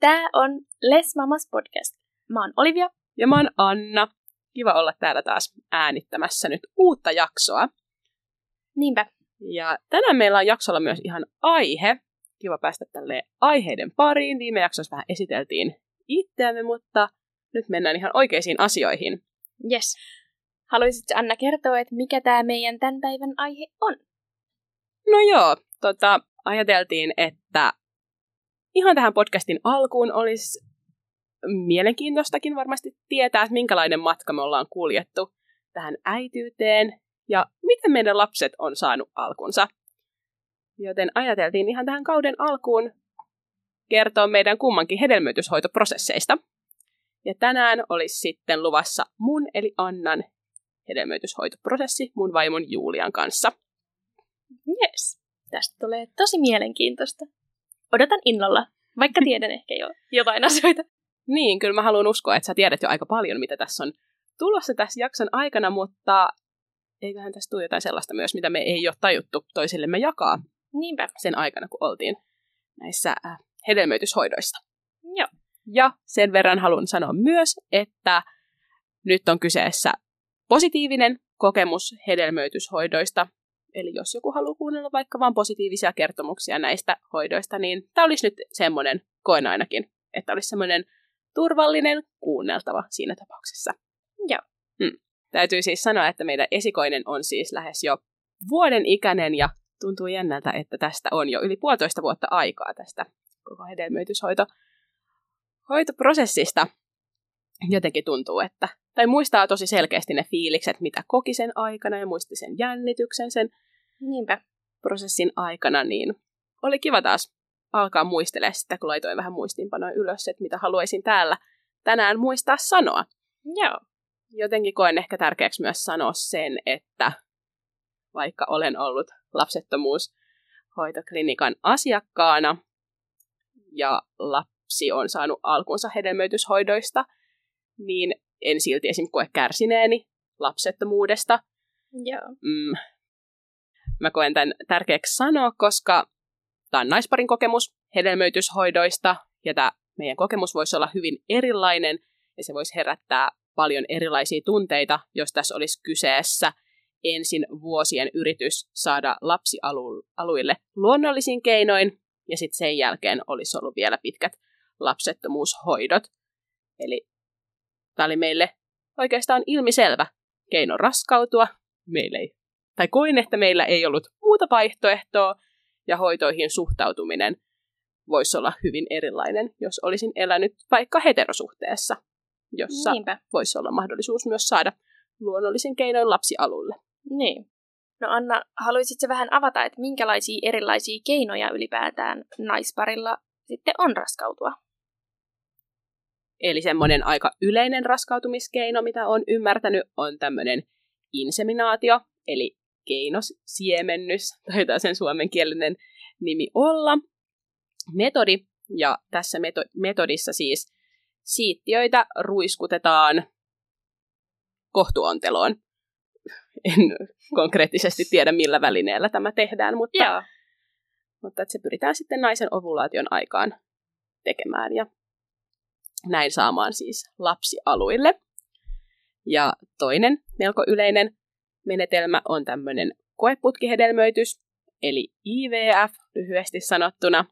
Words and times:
Tää 0.00 0.28
on 0.32 0.50
Les 0.82 1.16
Mamas 1.16 1.48
Podcast. 1.50 1.96
Mä 2.28 2.40
oon 2.40 2.52
Olivia. 2.56 2.90
Ja 3.16 3.26
mä 3.26 3.36
oon 3.36 3.50
Anna. 3.56 4.08
Kiva 4.54 4.72
olla 4.72 4.92
täällä 5.00 5.22
taas 5.22 5.54
äänittämässä 5.72 6.48
nyt 6.48 6.60
uutta 6.76 7.12
jaksoa. 7.12 7.68
Niinpä. 8.76 9.06
Ja 9.40 9.78
tänään 9.90 10.16
meillä 10.16 10.38
on 10.38 10.46
jaksolla 10.46 10.80
myös 10.80 11.00
ihan 11.04 11.26
aihe. 11.42 11.96
Kiva 12.38 12.58
päästä 12.58 12.84
tälle 12.92 13.22
aiheiden 13.40 13.92
pariin. 13.96 14.38
Viime 14.38 14.60
jaksossa 14.60 14.96
vähän 14.96 15.04
esiteltiin 15.08 15.74
itseämme, 16.08 16.62
mutta 16.62 17.08
nyt 17.54 17.68
mennään 17.68 17.96
ihan 17.96 18.10
oikeisiin 18.14 18.60
asioihin. 18.60 19.24
Yes. 19.72 19.96
Haluaisitko 20.70 21.14
Anna 21.16 21.36
kertoa, 21.36 21.78
että 21.78 21.94
mikä 21.94 22.20
tämä 22.20 22.42
meidän 22.42 22.78
tämän 22.78 23.00
päivän 23.00 23.34
aihe 23.36 23.66
on? 23.80 23.96
No 25.10 25.18
joo, 25.30 25.56
tota, 25.80 26.20
ajateltiin, 26.44 27.12
että 27.16 27.72
ihan 28.74 28.94
tähän 28.94 29.14
podcastin 29.14 29.60
alkuun 29.64 30.12
olisi 30.12 30.66
mielenkiintoistakin 31.66 32.56
varmasti 32.56 32.96
tietää, 33.08 33.42
että 33.42 33.52
minkälainen 33.52 34.00
matka 34.00 34.32
me 34.32 34.42
ollaan 34.42 34.66
kuljettu 34.70 35.32
tähän 35.72 35.96
äityyteen 36.04 37.00
ja 37.28 37.46
miten 37.62 37.92
meidän 37.92 38.18
lapset 38.18 38.52
on 38.58 38.76
saanut 38.76 39.10
alkunsa. 39.14 39.68
Joten 40.78 41.10
ajateltiin 41.14 41.68
ihan 41.68 41.86
tähän 41.86 42.04
kauden 42.04 42.34
alkuun 42.38 42.92
kertoa 43.88 44.26
meidän 44.26 44.58
kummankin 44.58 44.98
hedelmöityshoitoprosesseista. 44.98 46.38
Ja 47.24 47.34
tänään 47.38 47.82
olisi 47.88 48.20
sitten 48.20 48.62
luvassa 48.62 49.04
mun 49.18 49.48
eli 49.54 49.74
Annan 49.76 50.24
hedelmöityshoitoprosessi 50.88 52.12
mun 52.14 52.32
vaimon 52.32 52.70
Julian 52.70 53.12
kanssa. 53.12 53.52
Yes. 54.68 55.20
Tästä 55.50 55.76
tulee 55.80 56.06
tosi 56.16 56.40
mielenkiintoista. 56.40 57.24
Odotan 57.92 58.18
innolla, 58.24 58.66
vaikka 58.98 59.20
tiedän 59.24 59.50
ehkä 59.50 59.74
jo 59.74 59.90
jotain 60.12 60.44
asioita. 60.44 60.82
Niin, 61.26 61.58
kyllä 61.58 61.74
mä 61.74 61.82
haluan 61.82 62.06
uskoa, 62.06 62.36
että 62.36 62.46
sä 62.46 62.54
tiedät 62.54 62.82
jo 62.82 62.88
aika 62.88 63.06
paljon, 63.06 63.40
mitä 63.40 63.56
tässä 63.56 63.84
on 63.84 63.92
tulossa 64.38 64.74
tässä 64.74 65.00
jakson 65.00 65.28
aikana, 65.32 65.70
mutta 65.70 66.28
eiköhän 67.02 67.32
tässä 67.32 67.50
tule 67.50 67.62
jotain 67.62 67.82
sellaista 67.82 68.14
myös, 68.14 68.34
mitä 68.34 68.50
me 68.50 68.58
ei 68.58 68.88
ole 68.88 68.96
tajuttu 69.00 69.46
toisillemme 69.54 69.98
jakaa 69.98 70.38
Niinpä. 70.72 71.08
sen 71.22 71.38
aikana, 71.38 71.68
kun 71.68 71.88
oltiin 71.88 72.16
näissä 72.80 73.14
äh, 73.26 73.38
hedelmöityshoidoissa. 73.68 74.58
Joo. 75.16 75.28
Ja 75.66 75.90
sen 76.06 76.32
verran 76.32 76.58
haluan 76.58 76.86
sanoa 76.86 77.12
myös, 77.12 77.54
että 77.72 78.22
nyt 79.04 79.28
on 79.28 79.40
kyseessä 79.40 79.92
positiivinen 80.48 81.18
kokemus 81.36 81.94
hedelmöityshoidoista. 82.06 83.26
Eli 83.74 83.92
jos 83.94 84.14
joku 84.14 84.32
haluaa 84.32 84.54
kuunnella 84.54 84.92
vaikka 84.92 85.18
vain 85.18 85.34
positiivisia 85.34 85.92
kertomuksia 85.92 86.58
näistä 86.58 86.96
hoidoista, 87.12 87.58
niin 87.58 87.90
tämä 87.94 88.04
olisi 88.04 88.26
nyt 88.26 88.34
semmoinen, 88.52 89.02
koen 89.22 89.46
ainakin, 89.46 89.90
että 90.14 90.32
olisi 90.32 90.48
semmoinen 90.48 90.84
turvallinen 91.34 92.02
kuunneltava 92.20 92.84
siinä 92.90 93.14
tapauksessa. 93.16 93.72
Joo. 94.28 94.40
Hmm. 94.84 94.98
Täytyy 95.30 95.62
siis 95.62 95.82
sanoa, 95.82 96.08
että 96.08 96.24
meidän 96.24 96.46
esikoinen 96.50 97.02
on 97.06 97.24
siis 97.24 97.52
lähes 97.52 97.84
jo 97.84 97.98
vuoden 98.48 98.86
ikäinen 98.86 99.34
ja 99.34 99.48
tuntuu 99.80 100.06
jännältä, 100.06 100.50
että 100.50 100.78
tästä 100.78 101.08
on 101.12 101.28
jo 101.28 101.42
yli 101.42 101.56
puolitoista 101.56 102.02
vuotta 102.02 102.26
aikaa 102.30 102.74
tästä 102.74 103.06
koko 103.42 103.64
hedelmöityshoito 103.64 104.46
hoitoprosessista. 105.68 106.66
Jotenkin 107.68 108.04
tuntuu, 108.04 108.40
että, 108.40 108.68
tai 108.94 109.06
muistaa 109.06 109.46
tosi 109.46 109.66
selkeästi 109.66 110.14
ne 110.14 110.24
fiilikset, 110.30 110.80
mitä 110.80 111.04
koki 111.06 111.34
sen 111.34 111.52
aikana 111.54 111.98
ja 111.98 112.06
muisti 112.06 112.36
sen 112.36 112.58
jännityksen 112.58 113.30
sen 113.30 113.50
Niinpä. 114.00 114.40
prosessin 114.82 115.32
aikana, 115.36 115.84
niin 115.84 116.14
oli 116.62 116.78
kiva 116.78 117.02
taas 117.02 117.32
alkaa 117.72 118.04
muistelemaan 118.04 118.54
sitä, 118.54 118.78
kun 118.78 118.88
laitoin 118.88 119.16
vähän 119.16 119.32
muistiinpanoja 119.32 119.92
ylös, 119.92 120.28
että 120.28 120.42
mitä 120.42 120.58
haluaisin 120.58 121.02
täällä 121.02 121.36
tänään 121.84 122.18
muistaa 122.18 122.56
sanoa. 122.56 123.04
Joo. 123.44 123.78
Jotenkin 124.30 124.74
koen 124.74 124.98
ehkä 124.98 125.18
tärkeäksi 125.18 125.62
myös 125.62 125.84
sanoa 125.84 126.12
sen, 126.12 126.58
että 126.66 127.12
vaikka 128.14 128.46
olen 128.48 128.78
ollut 128.78 129.06
lapsettomuushoitoklinikan 129.34 131.56
asiakkaana 131.62 132.56
ja 133.72 134.02
lapsi 134.18 134.92
on 134.92 135.08
saanut 135.08 135.40
alkunsa 135.42 135.90
hedelmöityshoidoista, 135.94 137.04
niin 137.78 138.14
en 138.42 138.60
silti 138.60 138.88
esim. 138.88 139.08
koe 139.12 139.26
kärsineeni 139.32 140.06
lapsettomuudesta. 140.38 141.38
Joo. 141.92 142.28
Mm, 142.28 142.72
mä 144.00 144.10
koen 144.10 144.34
tämän 144.34 144.54
tärkeäksi 144.68 145.16
sanoa, 145.16 145.52
koska 145.58 146.10
tämä 146.70 146.80
on 146.80 146.88
naisparin 146.88 147.26
kokemus 147.26 147.74
hedelmöityshoidoista, 147.94 149.16
ja 149.44 149.54
tämä 149.54 149.72
meidän 149.98 150.16
kokemus 150.16 150.54
voisi 150.54 150.76
olla 150.76 150.90
hyvin 150.94 151.18
erilainen, 151.28 151.98
ja 152.36 152.44
se 152.44 152.54
voisi 152.54 152.74
herättää 152.74 153.30
paljon 153.54 153.84
erilaisia 153.88 154.40
tunteita, 154.44 155.00
jos 155.14 155.32
tässä 155.32 155.56
olisi 155.56 155.80
kyseessä 155.82 156.52
ensin 157.04 157.46
vuosien 157.60 158.10
yritys 158.14 158.70
saada 158.74 159.16
lapsi 159.20 159.58
alu- 159.62 160.02
aluille 160.16 160.56
luonnollisin 160.76 161.42
keinoin, 161.42 162.00
ja 162.28 162.36
sitten 162.36 162.56
sen 162.56 162.76
jälkeen 162.76 163.20
olisi 163.26 163.58
ollut 163.58 163.76
vielä 163.76 163.98
pitkät 164.02 164.32
lapsettomuushoidot. 164.80 166.02
Eli 166.78 167.06
tämä 167.94 168.06
oli 168.06 168.16
meille 168.16 168.50
oikeastaan 168.98 169.42
ilmiselvä 169.46 170.06
keino 170.50 170.76
raskautua. 170.76 171.46
Meillä 171.86 172.18
ei, 172.18 172.32
tai 172.76 172.88
koin, 172.88 173.18
että 173.18 173.36
meillä 173.36 173.64
ei 173.64 173.86
ollut 173.86 174.06
muuta 174.22 174.46
vaihtoehtoa, 174.50 175.34
ja 175.86 175.96
hoitoihin 175.96 176.50
suhtautuminen 176.50 177.36
voisi 178.08 178.36
olla 178.36 178.52
hyvin 178.64 178.86
erilainen, 178.90 179.54
jos 179.60 179.80
olisin 179.82 180.12
elänyt 180.14 180.52
vaikka 180.70 181.00
heterosuhteessa, 181.00 181.96
jossa 182.52 182.92
Niinpä. 182.92 183.18
voisi 183.32 183.58
olla 183.58 183.70
mahdollisuus 183.70 184.26
myös 184.26 184.48
saada 184.48 184.72
luonnollisin 185.20 185.76
keinoin 185.76 186.10
lapsi 186.10 186.34
alulle. 186.38 186.74
Niin. 187.10 187.50
No 188.00 188.08
Anna, 188.10 188.42
haluaisitko 188.64 189.08
vähän 189.08 189.28
avata, 189.32 189.64
että 189.64 189.80
minkälaisia 189.80 190.48
erilaisia 190.48 191.00
keinoja 191.06 191.50
ylipäätään 191.50 192.24
naisparilla 192.38 193.18
sitten 193.44 193.74
on 193.78 193.96
raskautua? 193.96 194.52
Eli 196.40 196.62
semmoinen 196.62 197.06
aika 197.06 197.30
yleinen 197.42 197.84
raskautumiskeino, 197.84 198.82
mitä 198.82 199.06
on 199.06 199.24
ymmärtänyt, 199.28 199.82
on 199.96 200.18
tämmöinen 200.18 200.62
inseminaatio, 201.12 202.00
eli 202.26 202.56
keinosiemennys, 202.86 204.28
taitaa 204.52 204.78
sen 204.78 204.96
suomenkielinen 204.96 205.76
nimi 206.20 206.46
olla, 206.54 206.98
metodi, 207.94 208.38
ja 208.76 208.98
tässä 209.10 209.38
meto- 209.38 209.64
metodissa 209.76 210.32
siis 210.32 210.72
siittiöitä 211.22 212.06
ruiskutetaan 212.18 213.26
kohtuonteloon. 214.72 215.56
En 216.64 217.08
konkreettisesti 217.34 218.04
tiedä, 218.10 218.32
millä 218.32 218.60
välineellä 218.60 219.08
tämä 219.08 219.32
tehdään, 219.32 219.76
mutta, 219.76 220.04
Joo. 220.04 220.22
mutta 221.22 221.42
että 221.42 221.52
se 221.52 221.58
pyritään 221.58 221.94
sitten 221.94 222.20
naisen 222.20 222.48
ovulaation 222.50 223.06
aikaan 223.10 223.54
tekemään 224.24 224.72
ja 224.72 224.86
näin 226.06 226.30
saamaan 226.30 226.72
siis 226.72 227.10
lapsi 227.18 227.56
aluille. 227.64 228.20
Ja 229.26 229.52
toinen 229.78 230.18
melko 230.38 230.64
yleinen 230.68 231.16
menetelmä 231.66 232.22
on 232.28 232.44
tämmöinen 232.44 232.94
koeputkihedelmöitys, 233.16 234.40
eli 234.82 235.08
IVF 235.24 235.92
lyhyesti 236.14 236.60
sanottuna, 236.60 237.24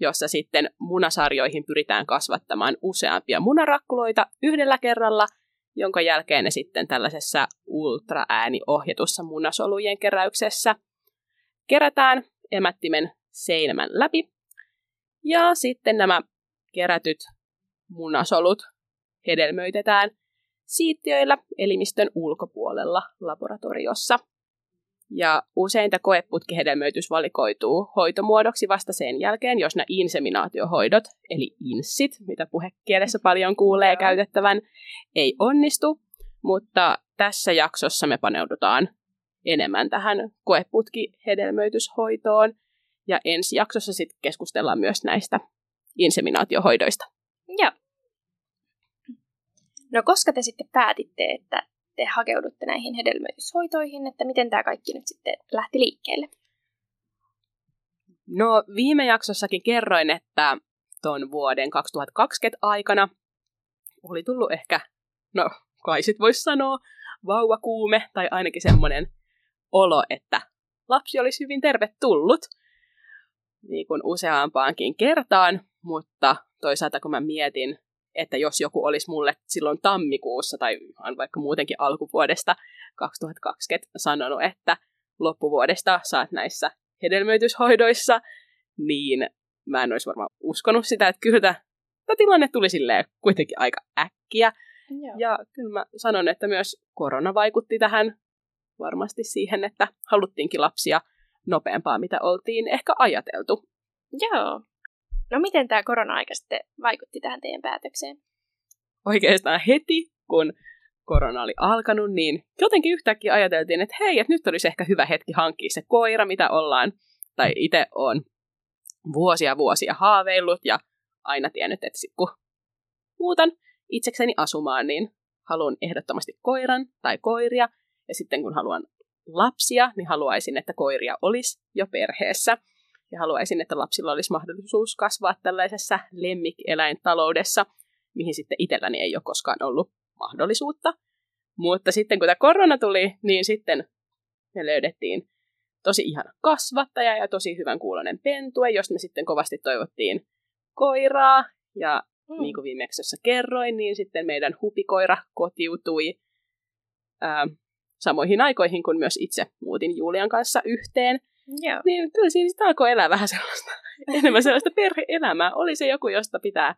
jossa 0.00 0.28
sitten 0.28 0.70
munasarjoihin 0.78 1.64
pyritään 1.64 2.06
kasvattamaan 2.06 2.76
useampia 2.82 3.40
munarakkuloita 3.40 4.26
yhdellä 4.42 4.78
kerralla, 4.78 5.26
jonka 5.76 6.00
jälkeen 6.00 6.44
ne 6.44 6.50
sitten 6.50 6.88
tällaisessa 6.88 7.46
ultraääniohjatussa 7.66 9.22
munasolujen 9.22 9.98
keräyksessä 9.98 10.74
kerätään 11.66 12.24
emättimen 12.50 13.12
seinämän 13.32 13.88
läpi. 13.92 14.30
Ja 15.24 15.54
sitten 15.54 15.96
nämä 15.96 16.20
kerätyt 16.72 17.18
munasolut 17.94 18.62
hedelmöitetään 19.26 20.10
siittiöillä 20.66 21.38
elimistön 21.58 22.10
ulkopuolella 22.14 23.02
laboratoriossa. 23.20 24.18
Ja 25.10 25.42
usein 25.56 25.90
tämä 25.90 26.00
koeputkihedelmöitys 26.02 27.10
valikoituu 27.10 27.88
hoitomuodoksi 27.96 28.68
vasta 28.68 28.92
sen 28.92 29.20
jälkeen, 29.20 29.58
jos 29.58 29.76
nämä 29.76 29.84
inseminaatiohoidot, 29.88 31.04
eli 31.30 31.56
inssit, 31.60 32.12
mitä 32.26 32.46
puhekielessä 32.46 33.18
paljon 33.22 33.56
kuulee 33.56 33.96
käytettävän, 33.96 34.60
ei 35.14 35.36
onnistu. 35.38 36.00
Mutta 36.42 36.98
tässä 37.16 37.52
jaksossa 37.52 38.06
me 38.06 38.18
paneudutaan 38.18 38.88
enemmän 39.44 39.90
tähän 39.90 40.18
koeputkihedelmöityshoitoon. 40.44 42.54
Ja 43.06 43.20
ensi 43.24 43.56
jaksossa 43.56 43.92
sitten 43.92 44.18
keskustellaan 44.22 44.78
myös 44.78 45.04
näistä 45.04 45.40
inseminaatiohoidoista. 45.98 47.04
Joo. 47.48 47.70
No 49.94 50.02
koska 50.02 50.32
te 50.32 50.42
sitten 50.42 50.68
päätitte, 50.72 51.24
että 51.24 51.66
te 51.96 52.04
hakeudutte 52.04 52.66
näihin 52.66 52.94
hedelmöityshoitoihin, 52.94 54.06
että 54.06 54.24
miten 54.24 54.50
tämä 54.50 54.64
kaikki 54.64 54.94
nyt 54.94 55.06
sitten 55.06 55.36
lähti 55.52 55.78
liikkeelle? 55.78 56.28
No 58.26 58.64
viime 58.74 59.06
jaksossakin 59.06 59.62
kerroin, 59.62 60.10
että 60.10 60.56
ton 61.02 61.30
vuoden 61.30 61.70
2020 61.70 62.58
aikana 62.62 63.08
oli 64.02 64.22
tullut 64.22 64.52
ehkä, 64.52 64.80
no 65.34 65.50
kai 65.84 66.02
sit 66.02 66.18
voisi 66.18 66.42
sanoa, 66.42 66.78
vauvakuume 67.26 68.10
tai 68.12 68.28
ainakin 68.30 68.62
semmoinen 68.62 69.06
olo, 69.72 70.02
että 70.10 70.40
lapsi 70.88 71.18
olisi 71.18 71.44
hyvin 71.44 71.60
tervetullut 71.60 72.40
niin 73.68 73.86
kuin 73.86 74.00
useampaankin 74.04 74.96
kertaan, 74.96 75.60
mutta 75.82 76.36
toisaalta 76.60 77.00
kun 77.00 77.10
mä 77.10 77.20
mietin, 77.20 77.78
että 78.14 78.36
jos 78.36 78.60
joku 78.60 78.84
olisi 78.84 79.10
mulle 79.10 79.32
silloin 79.46 79.80
tammikuussa 79.80 80.58
tai 80.58 80.78
vaikka 81.16 81.40
muutenkin 81.40 81.76
alkuvuodesta 81.78 82.56
2020 82.94 83.90
sanonut, 83.96 84.42
että 84.42 84.76
loppuvuodesta 85.18 86.00
saat 86.02 86.32
näissä 86.32 86.70
hedelmöityshoidoissa, 87.02 88.20
niin 88.78 89.30
mä 89.66 89.82
en 89.82 89.92
olisi 89.92 90.06
varmaan 90.06 90.30
uskonut 90.40 90.86
sitä, 90.86 91.08
että 91.08 91.20
kyllä 91.20 91.40
tämä 91.40 92.16
tilanne 92.18 92.48
tuli 92.52 92.68
silleen 92.68 93.04
kuitenkin 93.20 93.58
aika 93.58 93.80
äkkiä. 93.98 94.52
Joo. 94.90 95.14
Ja 95.18 95.38
kyllä 95.52 95.72
mä 95.72 95.84
sanon, 95.96 96.28
että 96.28 96.48
myös 96.48 96.82
korona 96.94 97.34
vaikutti 97.34 97.78
tähän 97.78 98.18
varmasti 98.78 99.24
siihen, 99.24 99.64
että 99.64 99.88
haluttiinkin 100.10 100.60
lapsia 100.60 101.00
nopeampaa, 101.46 101.98
mitä 101.98 102.18
oltiin 102.22 102.68
ehkä 102.68 102.92
ajateltu. 102.98 103.68
Joo. 104.12 104.60
No 105.30 105.40
miten 105.40 105.68
tämä 105.68 105.82
korona-aika 105.82 106.34
sitten 106.34 106.60
vaikutti 106.82 107.20
tähän 107.20 107.40
teidän 107.40 107.62
päätökseen? 107.62 108.16
Oikeastaan 109.06 109.60
heti, 109.66 110.12
kun 110.30 110.52
korona 111.04 111.42
oli 111.42 111.54
alkanut, 111.56 112.12
niin 112.12 112.44
jotenkin 112.60 112.92
yhtäkkiä 112.92 113.34
ajateltiin, 113.34 113.80
että 113.80 113.96
hei, 114.00 114.18
että 114.18 114.32
nyt 114.32 114.46
olisi 114.46 114.68
ehkä 114.68 114.84
hyvä 114.84 115.06
hetki 115.06 115.32
hankkia 115.32 115.70
se 115.72 115.82
koira, 115.86 116.26
mitä 116.26 116.50
ollaan, 116.50 116.92
tai 117.36 117.52
itse 117.56 117.86
on 117.94 118.22
vuosia 119.12 119.56
vuosia 119.56 119.94
haaveillut 119.94 120.60
ja 120.64 120.78
aina 121.24 121.50
tiennyt, 121.50 121.84
että 121.84 121.98
sit 121.98 122.12
kun 122.16 122.28
muutan 123.20 123.52
itsekseni 123.90 124.34
asumaan, 124.36 124.86
niin 124.86 125.10
haluan 125.48 125.76
ehdottomasti 125.82 126.38
koiran 126.42 126.86
tai 127.02 127.18
koiria. 127.18 127.68
Ja 128.08 128.14
sitten 128.14 128.42
kun 128.42 128.54
haluan 128.54 128.84
lapsia, 129.26 129.92
niin 129.96 130.06
haluaisin, 130.06 130.56
että 130.56 130.72
koiria 130.72 131.16
olisi 131.22 131.62
jo 131.74 131.86
perheessä. 131.86 132.58
Ja 133.14 133.20
haluaisin, 133.20 133.60
että 133.60 133.78
lapsilla 133.78 134.12
olisi 134.12 134.32
mahdollisuus 134.32 134.96
kasvaa 134.96 135.34
tällaisessa 135.42 135.98
lemmikkieläintaloudessa, 136.12 137.66
mihin 138.14 138.34
sitten 138.34 138.56
itselläni 138.58 139.00
ei 139.00 139.16
ole 139.16 139.22
koskaan 139.24 139.62
ollut 139.62 139.90
mahdollisuutta. 140.18 140.94
Mutta 141.58 141.92
sitten 141.92 142.18
kun 142.18 142.26
tämä 142.26 142.36
korona 142.38 142.78
tuli, 142.78 143.14
niin 143.22 143.44
sitten 143.44 143.88
me 144.54 144.66
löydettiin 144.66 145.28
tosi 145.82 146.02
ihana 146.02 146.32
kasvattaja 146.40 147.16
ja 147.16 147.28
tosi 147.28 147.58
hyvän 147.58 147.78
kuulonen 147.78 148.18
pentue, 148.18 148.70
josta 148.70 148.94
me 148.94 148.98
sitten 148.98 149.24
kovasti 149.24 149.58
toivottiin 149.58 150.26
koiraa. 150.74 151.44
Ja 151.76 152.02
mm. 152.28 152.42
niin 152.42 152.54
kuin 152.54 152.64
viimeksi 152.64 153.16
kerroin, 153.22 153.76
niin 153.76 153.96
sitten 153.96 154.26
meidän 154.26 154.56
hupikoira 154.62 155.16
kotiutui 155.34 156.14
ää, 157.20 157.46
samoihin 158.00 158.40
aikoihin, 158.40 158.82
kun 158.82 158.98
myös 158.98 159.16
itse 159.20 159.46
muutin 159.60 159.96
Julian 159.96 160.28
kanssa 160.28 160.62
yhteen. 160.64 161.20
Joo. 161.46 161.80
Niin 161.84 162.12
kyllä 162.12 162.30
siinä 162.30 162.48
sitten 162.48 162.66
alkoi 162.66 162.92
elää 162.92 163.10
vähän 163.10 163.28
sellaista, 163.28 163.70
enemmän 164.18 164.42
sellaista 164.42 164.70
perhe-elämää. 164.76 165.54
Oli 165.54 165.76
se 165.76 165.86
joku, 165.86 166.08
josta 166.08 166.38
pitää, 166.38 166.74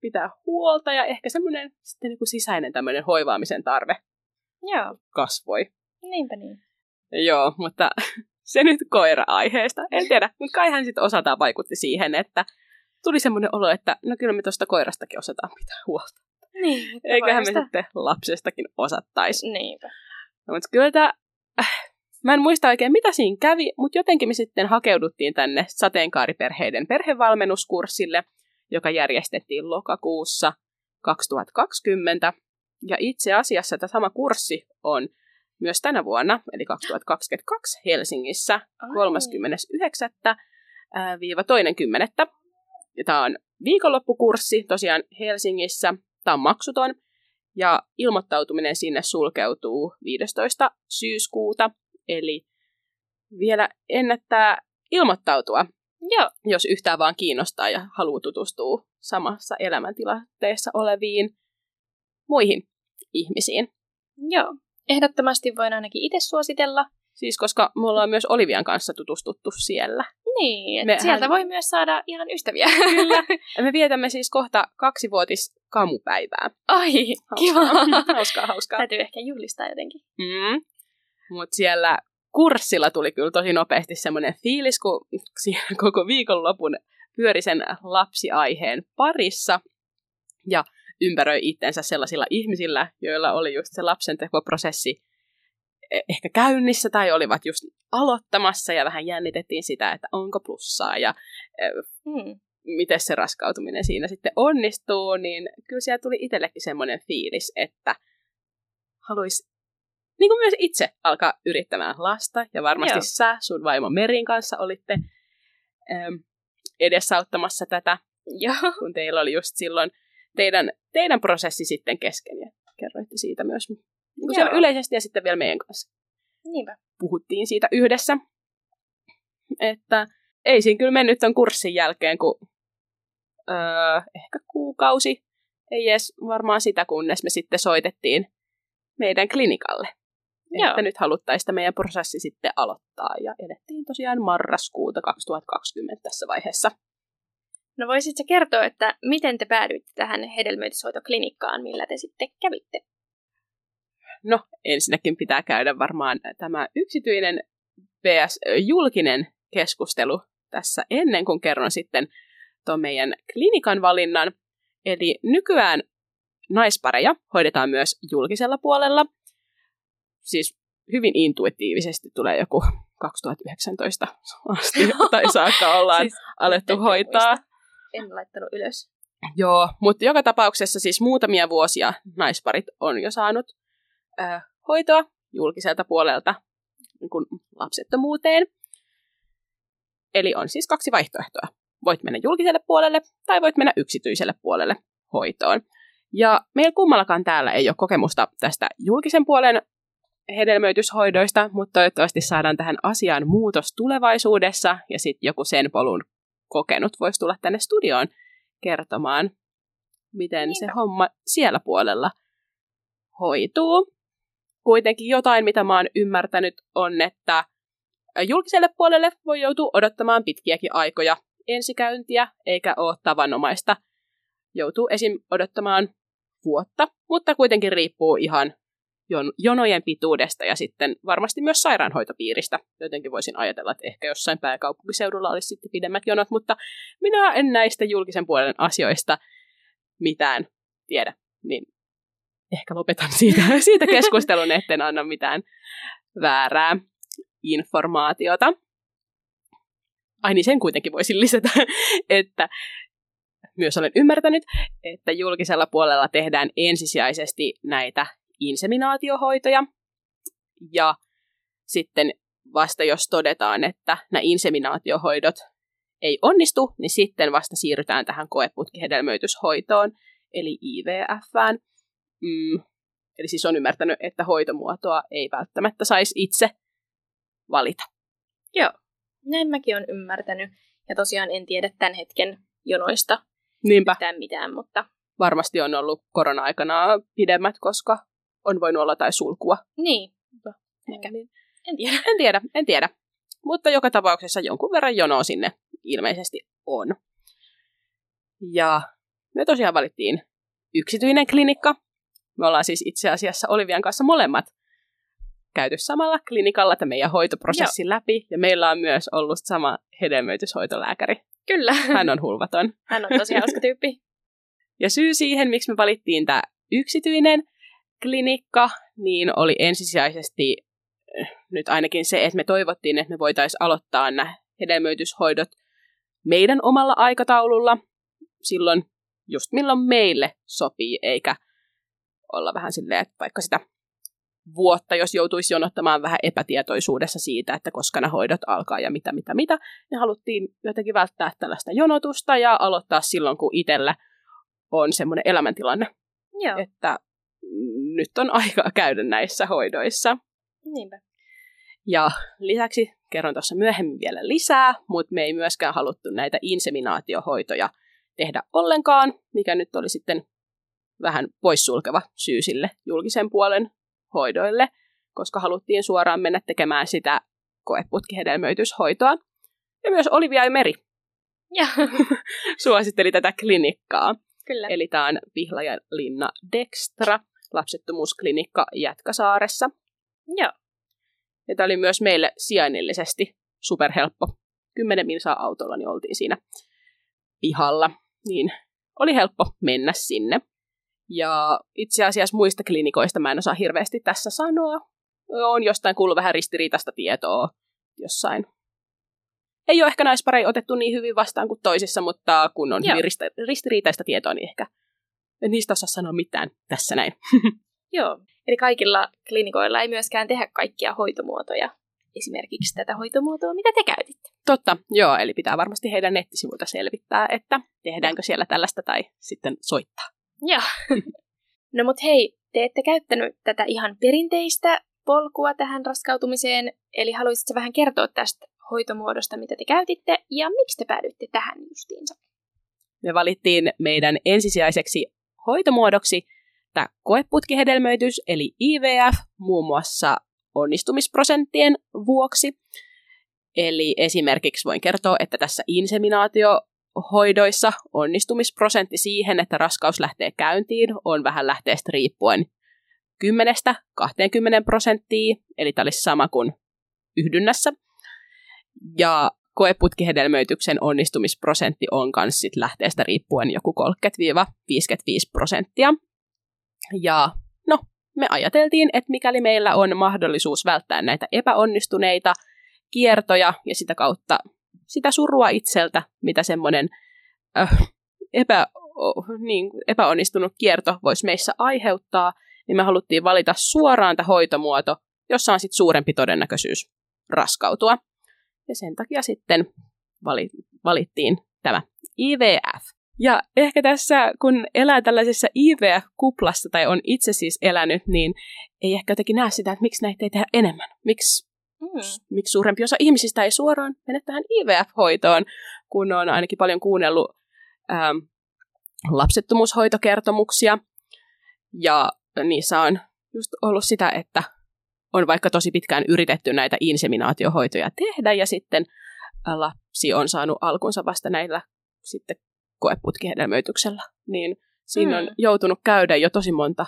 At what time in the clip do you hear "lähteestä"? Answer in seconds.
451.46-451.90, 462.56-463.02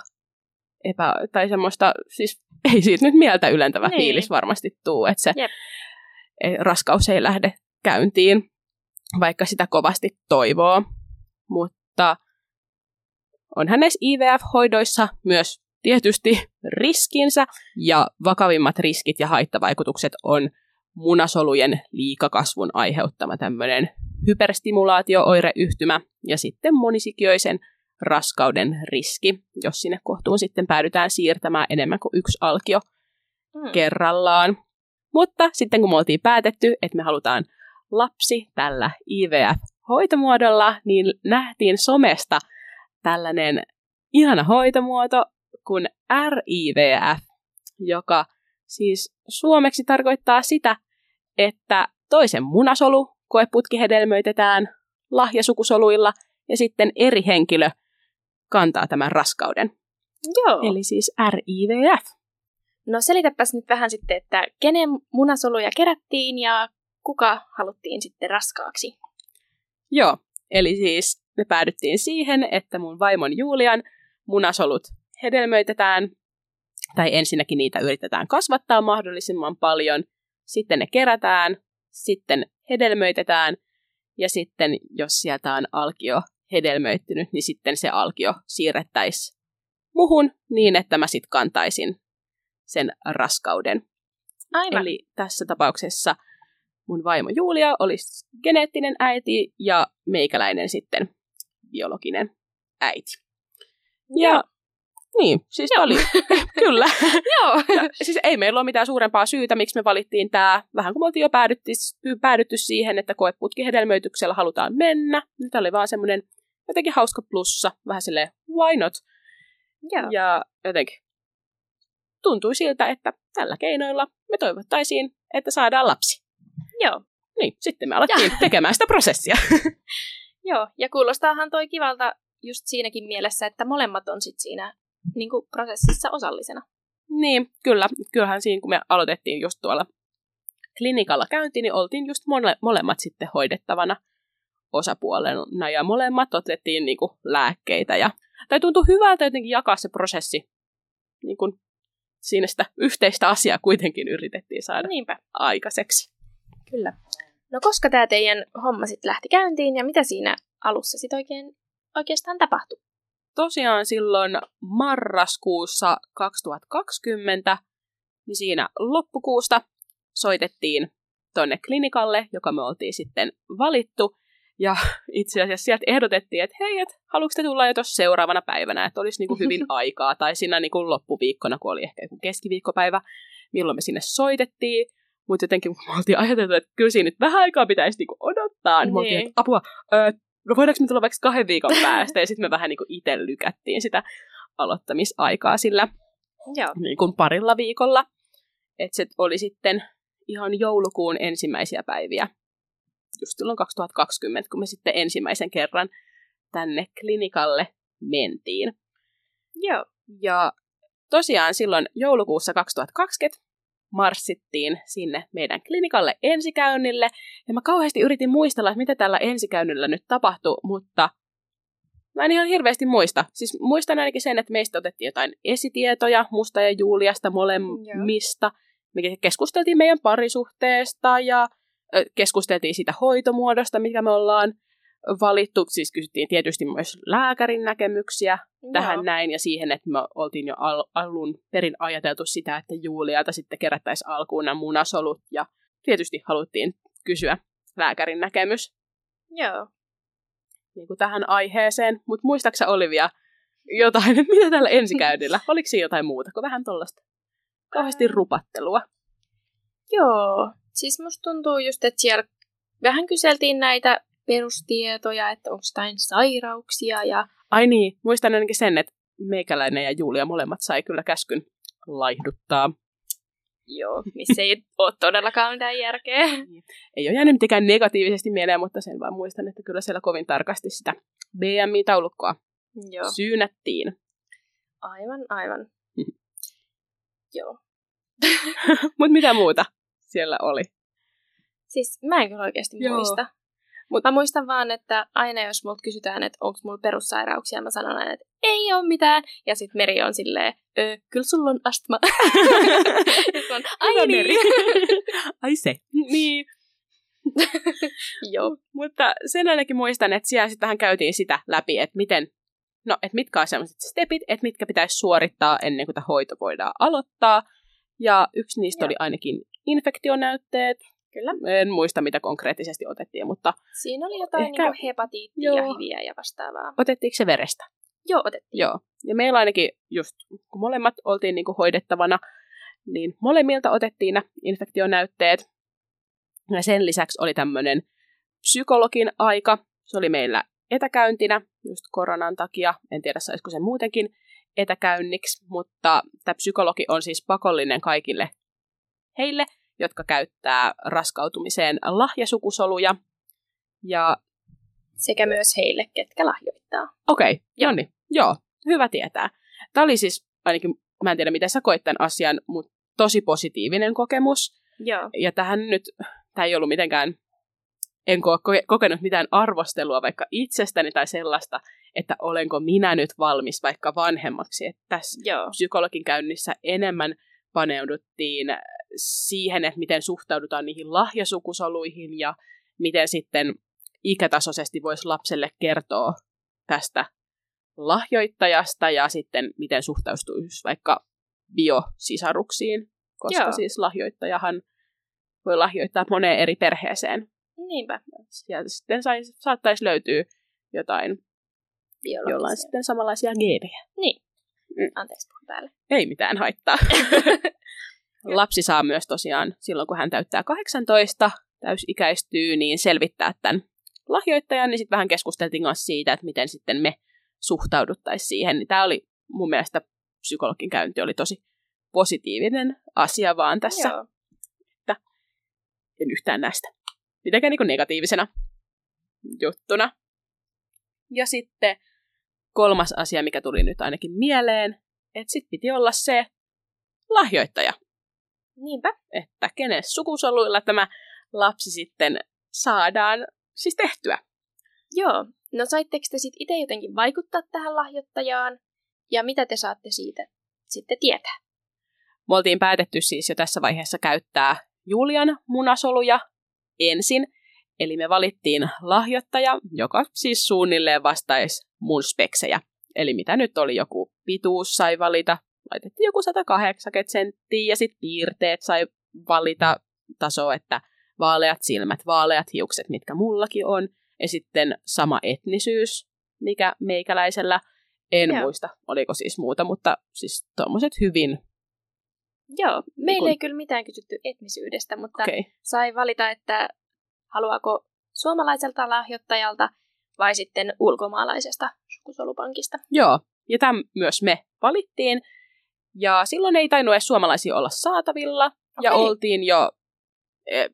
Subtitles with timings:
[0.84, 2.42] epä, tai semmoista, siis
[2.74, 4.00] ei siitä nyt mieltä ylentävä niin.
[4.00, 5.50] fiilis varmasti tuu, että se Jep.
[6.44, 8.50] E, raskaus ei lähde käyntiin,
[9.20, 10.82] vaikka sitä kovasti toivoo.
[11.50, 12.16] Mutta
[13.56, 16.44] on hänessä IVF-hoidoissa myös tietysti
[16.76, 17.46] riskinsä,
[17.76, 20.50] ja vakavimmat riskit ja haittavaikutukset on
[20.94, 23.88] munasolujen liikakasvun aiheuttama tämmöinen
[24.26, 27.58] hyperstimulaatio-oireyhtymä ja sitten monisikioisen
[28.02, 32.80] raskauden riski, jos sinne kohtuun sitten päädytään siirtämään enemmän kuin yksi alkio
[33.54, 33.72] hmm.
[33.72, 34.58] kerrallaan.
[35.14, 37.44] Mutta sitten kun me oltiin päätetty, että me halutaan
[37.90, 42.38] lapsi tällä IVF-hoitomuodolla, niin nähtiin somesta
[43.02, 43.62] tällainen
[44.12, 45.24] ihana hoitomuoto
[45.66, 45.88] kuin
[46.30, 47.22] RIVF,
[47.78, 48.24] joka
[48.66, 50.76] siis suomeksi tarkoittaa sitä,
[51.38, 54.68] että toisen munasolu koeputki hedelmöitetään
[55.10, 56.12] lahjasukusoluilla
[56.48, 57.70] ja sitten eri henkilö
[58.50, 59.70] kantaa tämän raskauden.
[60.36, 60.60] Joo.
[60.70, 62.04] Eli siis RIVF.
[62.86, 66.68] No selitäpäs nyt vähän sitten, että kenen munasoluja kerättiin ja
[67.04, 68.98] kuka haluttiin sitten raskaaksi?
[69.90, 70.16] Joo,
[70.50, 73.82] eli siis me päädyttiin siihen, että mun vaimon Julian
[74.26, 74.82] munasolut
[75.22, 76.08] hedelmöitetään,
[76.96, 80.04] tai ensinnäkin niitä yritetään kasvattaa mahdollisimman paljon,
[80.44, 81.56] sitten ne kerätään,
[81.90, 83.56] sitten hedelmöitetään,
[84.18, 86.20] ja sitten jos sieltä on alkio
[86.52, 89.42] hedelmöittynyt, niin sitten se alkio siirrettäisiin
[89.94, 91.96] muhun niin, että mä sitten kantaisin
[92.64, 93.82] sen raskauden.
[94.52, 94.82] Aivan.
[94.82, 96.16] Eli tässä tapauksessa
[96.88, 101.14] mun vaimo Julia olisi geneettinen äiti ja meikäläinen sitten
[101.70, 102.36] biologinen
[102.80, 103.12] äiti.
[104.20, 104.44] Ja
[105.18, 105.84] niin, siis Joo.
[105.84, 105.96] oli.
[106.64, 106.86] Kyllä.
[107.34, 107.54] Joo.
[107.76, 110.62] Ja, siis ei meillä ole mitään suurempaa syytä, miksi me valittiin tämä.
[110.76, 111.72] Vähän kuin me oltiin jo päädytty,
[112.20, 115.22] päädytty siihen, että koeputkihedelmöityksellä halutaan mennä.
[115.40, 116.22] Nyt oli vaan semmoinen
[116.68, 117.70] jotenkin hauska plussa.
[117.86, 118.92] Vähän silleen, why not?
[119.92, 120.08] Joo.
[120.10, 121.02] Ja jotenkin
[122.22, 126.24] tuntui siltä, että tällä keinoilla me toivottaisiin, että saadaan lapsi.
[126.80, 127.00] Joo.
[127.40, 128.36] Niin, sitten me alettiin ja.
[128.40, 129.34] tekemään sitä prosessia.
[130.50, 134.74] Joo, ja kuulostaahan toi kivalta just siinäkin mielessä, että molemmat on sit siinä
[135.14, 136.62] niin kuin prosessissa osallisena.
[137.10, 137.86] Niin, kyllä.
[138.12, 139.86] Kyllähän siinä, kun me aloitettiin just tuolla
[140.78, 143.96] klinikalla käynti, niin oltiin just mole, molemmat sitten hoidettavana
[144.72, 147.96] osapuolena ja molemmat otettiin niin kuin lääkkeitä.
[147.96, 148.10] Ja,
[148.48, 150.50] tai tuntui hyvältä jotenkin jakaa se prosessi.
[151.22, 151.52] Niin kuin
[152.20, 155.18] siinä sitä yhteistä asiaa kuitenkin yritettiin saada Niinpä.
[155.34, 156.12] aikaiseksi.
[156.70, 156.92] Kyllä.
[157.52, 161.56] No koska tämä teidän homma sitten lähti käyntiin ja mitä siinä alussa sitten oikein,
[161.96, 162.78] oikeastaan tapahtui?
[163.34, 167.58] Tosiaan silloin marraskuussa 2020,
[168.26, 169.62] niin siinä loppukuusta
[170.14, 170.92] soitettiin
[171.34, 174.16] tonne klinikalle, joka me oltiin sitten valittu.
[174.58, 174.76] Ja
[175.12, 179.00] itse asiassa sieltä ehdotettiin, että hei, et, haluatko te tulla jo tuossa seuraavana päivänä, että
[179.00, 183.00] olisi niinku hyvin aikaa, tai siinä niinku loppuviikkona, kun oli ehkä joku keskiviikkopäivä,
[183.52, 184.86] milloin me sinne soitettiin.
[185.28, 188.84] Mutta jotenkin me oltiin ajateltu, että kyllä siinä nyt vähän aikaa pitäisi niinku odottaa.
[188.84, 188.94] Niin.
[188.94, 189.28] Me oltiin, niin.
[189.28, 189.60] että apua,
[189.92, 190.12] ö,
[190.48, 193.18] no voidaanko me tulla vaikka kahden viikon päästä, ja sitten me vähän niin kuin itse
[193.18, 194.02] lykättiin sitä
[194.58, 195.88] aloittamisaikaa sillä
[196.56, 196.72] Joo.
[196.76, 198.06] Niin kuin parilla viikolla.
[198.78, 199.82] Että se oli sitten
[200.28, 202.28] ihan joulukuun ensimmäisiä päiviä,
[203.20, 205.88] just silloin 2020, kun me sitten ensimmäisen kerran
[206.52, 207.68] tänne klinikalle
[208.00, 208.72] mentiin.
[209.54, 209.84] Joo.
[210.20, 210.52] Ja
[211.10, 213.51] tosiaan silloin joulukuussa 2020
[213.92, 217.08] marssittiin sinne meidän klinikalle ensikäynnille.
[217.48, 221.10] Ja mä kauheasti yritin muistella, että mitä tällä ensikäynnillä nyt tapahtui, mutta
[222.14, 223.24] mä en ihan hirveästi muista.
[223.32, 228.52] Siis muistan ainakin sen, että meistä otettiin jotain esitietoja musta ja Juliasta molemmista.
[228.94, 231.48] Me keskusteltiin meidän parisuhteesta ja
[232.14, 234.54] keskusteltiin siitä hoitomuodosta, mikä me ollaan
[235.20, 235.64] valittu.
[235.68, 238.72] Siis kysyttiin tietysti myös lääkärin näkemyksiä Joo.
[238.72, 243.32] tähän näin ja siihen, että me oltiin jo al- alun perin ajateltu sitä, että Juliata
[243.32, 245.46] sitten kerättäisiin alkuun nämä munasolut ja
[245.82, 247.38] tietysti haluttiin kysyä
[247.76, 248.74] lääkärin näkemys.
[249.30, 249.68] Joo.
[250.74, 253.10] Niin kuin tähän aiheeseen, mutta muistaaksä Olivia
[253.78, 255.40] jotain, mitä tällä ensikäynnillä?
[255.48, 257.02] Oliko siinä jotain muuta kuin vähän tuollaista
[257.68, 258.80] kauheasti rupattelua?
[259.92, 262.24] Joo, siis musta tuntuu just, että siellä
[262.82, 267.28] vähän kyseltiin näitä perustietoja, että onko jotain sairauksia ja...
[267.50, 271.42] Ai niin, muistan ainakin sen, että meikäläinen ja Julia molemmat sai kyllä käskyn
[271.86, 272.70] laihduttaa.
[273.66, 276.26] Joo, missä ei ole todellakaan mitään järkeä.
[276.96, 280.70] Ei ole jäänyt mitenkään negatiivisesti mieleen, mutta sen vaan muistan, että kyllä siellä kovin tarkasti
[280.70, 280.94] sitä
[281.38, 282.34] BMI-taulukkoa
[282.90, 283.04] Joo.
[283.16, 283.92] syynättiin.
[284.80, 285.60] Aivan, aivan.
[285.96, 286.10] Mhm.
[287.38, 287.58] Joo.
[288.98, 289.64] Mutta mitä muuta
[290.00, 290.62] siellä oli?
[291.68, 292.96] Siis mä en kyllä oikeasti Joo.
[292.96, 293.26] muista.
[293.92, 297.96] Mutta mä muistan vaan, että aina jos multa kysytään, että onko mulla perussairauksia, mä sanon
[297.96, 299.22] aina, että ei ole mitään.
[299.46, 300.54] Ja sitten Meri on silleen,
[301.10, 301.98] kyllä sulla on astma.
[303.50, 304.16] Oon, Ai Hyvä, niin.
[304.16, 304.36] Meri.
[305.42, 305.76] Ai se.
[305.92, 306.44] Niin.
[308.34, 308.56] Joo.
[308.74, 312.28] Mutta sen ainakin muistan, että siellä sitten vähän käytiin sitä läpi, että miten,
[312.86, 316.72] no, että mitkä on sellaiset stepit, että mitkä pitäisi suorittaa ennen kuin tämä hoito voidaan
[316.78, 317.42] aloittaa.
[318.00, 318.86] Ja yksi niistä Joo.
[318.86, 320.78] oli ainakin infektionäytteet.
[321.12, 321.60] Kyllä.
[321.60, 325.56] En muista, mitä konkreettisesti otettiin, mutta Siinä oli jotain Ehkä- niinku hepatiittia Joo.
[325.56, 326.72] ja hiviä ja vastaavaa.
[326.78, 327.64] otettiinko se verestä?
[328.08, 328.58] Joo, otettiin.
[328.60, 328.78] Joo.
[329.04, 332.18] Ja meillä ainakin just, kun molemmat oltiin niinku hoidettavana,
[332.86, 335.50] niin molemmilta otettiin nämä infektionäytteet.
[336.50, 337.82] Ja sen lisäksi oli tämmöinen
[338.40, 339.58] psykologin aika.
[339.84, 342.74] Se oli meillä etäkäyntinä just koronan takia.
[342.90, 344.08] En tiedä, saisiko se muutenkin
[344.56, 348.30] etäkäynniksi, mutta tämä psykologi on siis pakollinen kaikille
[349.18, 349.44] heille,
[349.78, 352.94] jotka käyttää raskautumiseen lahjasukusoluja.
[353.82, 354.16] Ja
[354.96, 356.88] Sekä myös heille, ketkä lahjoittaa.
[357.08, 357.70] Okei, okay, Joo.
[357.70, 357.92] no niin.
[358.10, 359.30] Joo, hyvä tietää.
[359.72, 363.94] Tämä oli siis, ainakin mä en tiedä miten sä koit tämän asian, mutta tosi positiivinen
[363.94, 364.62] kokemus.
[364.78, 365.10] Joo.
[365.18, 365.82] Ja tähän nyt,
[366.34, 367.14] tämä ei ollut mitenkään,
[368.06, 371.60] en ko- kokenut mitään arvostelua vaikka itsestäni tai sellaista,
[371.94, 374.66] että olenko minä nyt valmis vaikka vanhemmaksi.
[374.66, 375.50] Että tässä Joo.
[375.50, 377.14] psykologin käynnissä enemmän
[377.52, 378.46] paneuduttiin
[378.96, 382.34] siihen, että miten suhtaudutaan niihin lahjasukusoluihin ja
[382.78, 383.54] miten sitten
[384.04, 386.12] ikätasoisesti voisi lapselle kertoa
[386.66, 387.06] tästä
[387.76, 391.06] lahjoittajasta ja sitten miten suhtautuisi vaikka
[391.54, 393.52] biosisaruksiin, koska Joo.
[393.52, 394.62] siis lahjoittajahan
[395.44, 397.30] voi lahjoittaa moneen eri perheeseen.
[397.56, 398.00] Niinpä.
[398.28, 400.24] Sieltä sitten sais, saattaisi löytyä
[400.72, 401.24] jotain,
[402.04, 403.86] jolla on sitten samanlaisia geenejä.
[403.96, 404.22] Niin.
[404.76, 404.90] Mm.
[404.94, 405.70] Anteeksi, puhun päälle.
[405.90, 406.76] Ei mitään haittaa.
[408.24, 411.30] Lapsi saa myös tosiaan silloin, kun hän täyttää 18,
[411.60, 413.62] täysikäistyy, niin selvittää tämän
[414.08, 416.94] lahjoittajan, niin sitten vähän keskusteltiin kanssa siitä, että miten sitten me
[417.40, 418.58] suhtauduttaisiin siihen.
[418.58, 419.80] Niin Tämä oli mun mielestä
[420.20, 421.44] psykologin käynti oli tosi
[421.92, 423.88] positiivinen asia vaan tässä.
[423.88, 424.06] Joo.
[426.00, 426.68] En yhtään näistä.
[427.24, 428.28] Mitenkään niin negatiivisena
[429.40, 429.92] juttuna.
[431.10, 431.76] Ja sitten
[432.52, 434.82] kolmas asia, mikä tuli nyt ainakin mieleen,
[435.14, 436.26] että sitten piti olla se
[437.10, 437.72] lahjoittaja,
[438.56, 438.88] Niinpä.
[439.12, 440.88] että kenen sukusoluilla tämä
[441.32, 442.18] lapsi sitten
[442.52, 444.18] saadaan siis tehtyä.
[444.94, 445.26] Joo.
[445.52, 448.58] No saitteko te sitten itse jotenkin vaikuttaa tähän lahjoittajaan?
[449.10, 450.26] Ja mitä te saatte siitä
[450.68, 451.38] sitten tietää?
[452.28, 456.20] Me oltiin päätetty siis jo tässä vaiheessa käyttää Julian munasoluja
[456.78, 457.26] ensin,
[457.80, 462.60] eli me valittiin lahjoittaja, joka siis suunnilleen vastaisi mun speksejä.
[462.94, 465.38] Eli mitä nyt oli joku pituus sai valita,
[465.70, 468.86] laitettiin joku 180 senttiä ja sitten piirteet sai
[469.28, 469.76] valita
[470.18, 470.80] taso, että
[471.18, 473.88] vaaleat silmät, vaaleat hiukset, mitkä mullakin on,
[474.20, 476.08] ja sitten sama etnisyys,
[476.40, 477.60] mikä meikäläisellä,
[478.12, 478.40] en Joo.
[478.40, 481.38] muista, oliko siis muuta, mutta siis tuommoiset hyvin,
[482.58, 482.82] Joo.
[482.96, 485.42] Meillä Kun- ei kyllä mitään kysytty etnisyydestä, mutta okay.
[485.62, 486.68] sai valita, että
[487.34, 489.68] haluaako suomalaiselta lahjoittajalta
[490.18, 492.78] vai sitten ulkomaalaisesta sukusolupankista.
[492.90, 495.22] Joo, ja tämän myös me valittiin.
[495.94, 498.52] Ja silloin ei tainnut edes suomalaisia olla saatavilla.
[498.82, 499.06] Ja Okei.
[499.06, 499.70] oltiin jo,
[500.50, 500.70] eh,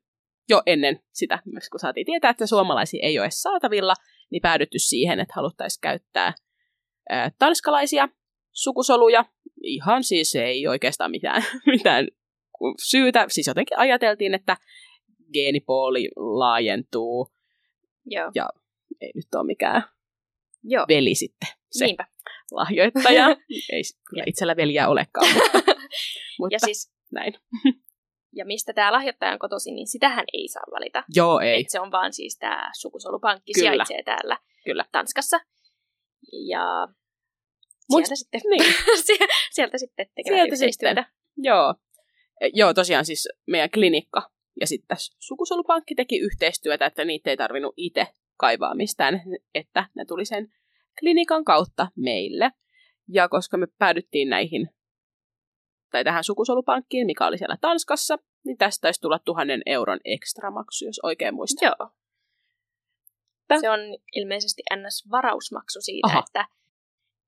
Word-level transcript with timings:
jo 0.49 0.63
ennen 0.67 1.01
sitä, 1.13 1.39
myös 1.45 1.69
kun 1.71 1.81
saatiin 1.81 2.07
tietää, 2.07 2.31
että 2.31 2.47
suomalaisia 2.47 3.07
ei 3.07 3.19
ole 3.19 3.25
edes 3.25 3.43
saatavilla, 3.43 3.95
niin 4.31 4.43
päädytty 4.43 4.79
siihen, 4.79 5.21
että 5.21 5.35
haluttaisiin 5.37 5.81
käyttää 5.81 6.35
eh, 7.11 7.33
tanskalaisia 7.39 8.09
sukusoluja. 8.53 9.25
Ihan 9.63 10.05
siis 10.05 10.35
ei 10.35 10.67
oikeastaan 10.67 11.11
mitään, 11.11 11.43
mitään 11.77 12.09
syytä. 12.91 13.27
Siis 13.29 13.47
jotenkin 13.47 13.79
ajateltiin, 13.79 14.35
että 14.35 14.57
geenipooli 15.33 16.09
laajentuu. 16.17 17.29
Joo. 18.05 18.31
Ei 19.01 19.13
nyt 19.15 19.35
ole 19.35 19.47
mikään 19.47 19.83
Joo. 20.63 20.85
veli 20.89 21.15
sitten 21.15 21.49
se 21.71 21.85
Niinpä. 21.85 22.07
lahjoittaja. 22.51 23.27
Ei 23.73 23.83
kyllä 24.11 24.25
itsellä 24.27 24.57
veljeä 24.57 24.89
olekaan, 24.89 25.35
mutta, 25.35 25.59
mutta 26.39 26.55
Ja 26.55 26.59
siis, 26.59 26.93
näin. 27.13 27.35
ja 28.39 28.45
mistä 28.45 28.73
tämä 28.73 28.93
lahjoittaja 28.93 29.33
on 29.33 29.39
kotoisin, 29.39 29.75
niin 29.75 29.89
sitähän 29.89 30.25
ei 30.33 30.49
saa 30.49 30.63
valita. 30.73 31.05
Joo, 31.15 31.41
ei. 31.41 31.61
Et 31.61 31.71
se 31.71 31.81
on 31.81 31.91
vaan 31.91 32.13
siis 32.13 32.39
tämä 32.39 32.71
sukusolupankki 32.81 33.53
Kyllä. 33.53 33.71
sijaitsee 33.73 34.03
täällä 34.03 34.39
Kyllä. 34.65 34.85
Tanskassa. 34.93 35.41
Ja 36.49 36.89
Mut- 37.93 37.97
sieltä 38.07 38.15
sitten, 38.15 38.41
Niin, 38.51 38.75
Sie- 39.07 39.27
sieltä 39.51 39.79
sitten 39.79 40.07
tekevät 40.15 40.37
Sieltä 40.37 40.53
yhteistyötä. 40.55 41.05
joo. 41.37 41.75
E, 42.41 42.51
Joo, 42.55 42.75
tosiaan 42.75 43.05
siis 43.05 43.29
meidän 43.47 43.71
klinikka 43.71 44.31
ja 44.61 44.67
sitten 44.67 44.89
tässä 44.89 45.17
sukusolupankki 45.19 45.95
teki 45.95 46.19
yhteistyötä, 46.19 46.87
että 46.87 47.05
niitä 47.05 47.31
ei 47.31 47.37
tarvinnut 47.37 47.75
itse 47.77 48.07
kaivaa 48.39 48.75
mistään, 48.75 49.23
että 49.55 49.85
ne 49.95 50.05
tuli 50.05 50.25
sen 50.25 50.53
klinikan 51.01 51.45
kautta 51.45 51.89
meille. 51.97 52.53
Ja 53.09 53.29
koska 53.29 53.57
me 53.57 53.67
päädyttiin 53.79 54.31
näihin, 54.31 54.71
tai 55.91 56.05
tähän 56.05 56.25
sukusolupankkiin, 56.25 57.07
mikä 57.07 57.27
oli 57.27 57.39
siellä 57.39 57.57
Tanskassa, 57.61 58.19
niin 58.45 58.59
tästä 58.59 58.81
taisi 58.81 59.01
tulla 59.01 59.19
tuhannen 59.19 59.63
euron 59.67 60.01
ekstramaksu, 60.05 60.85
jos 60.85 61.01
oikein 61.03 61.35
muistan. 61.35 61.67
Joo. 61.67 61.91
Se 63.61 63.71
on 63.71 63.81
ilmeisesti 64.15 64.63
NS-varausmaksu 64.75 65.81
siitä, 65.81 66.07
Aha. 66.07 66.19
että, 66.27 66.47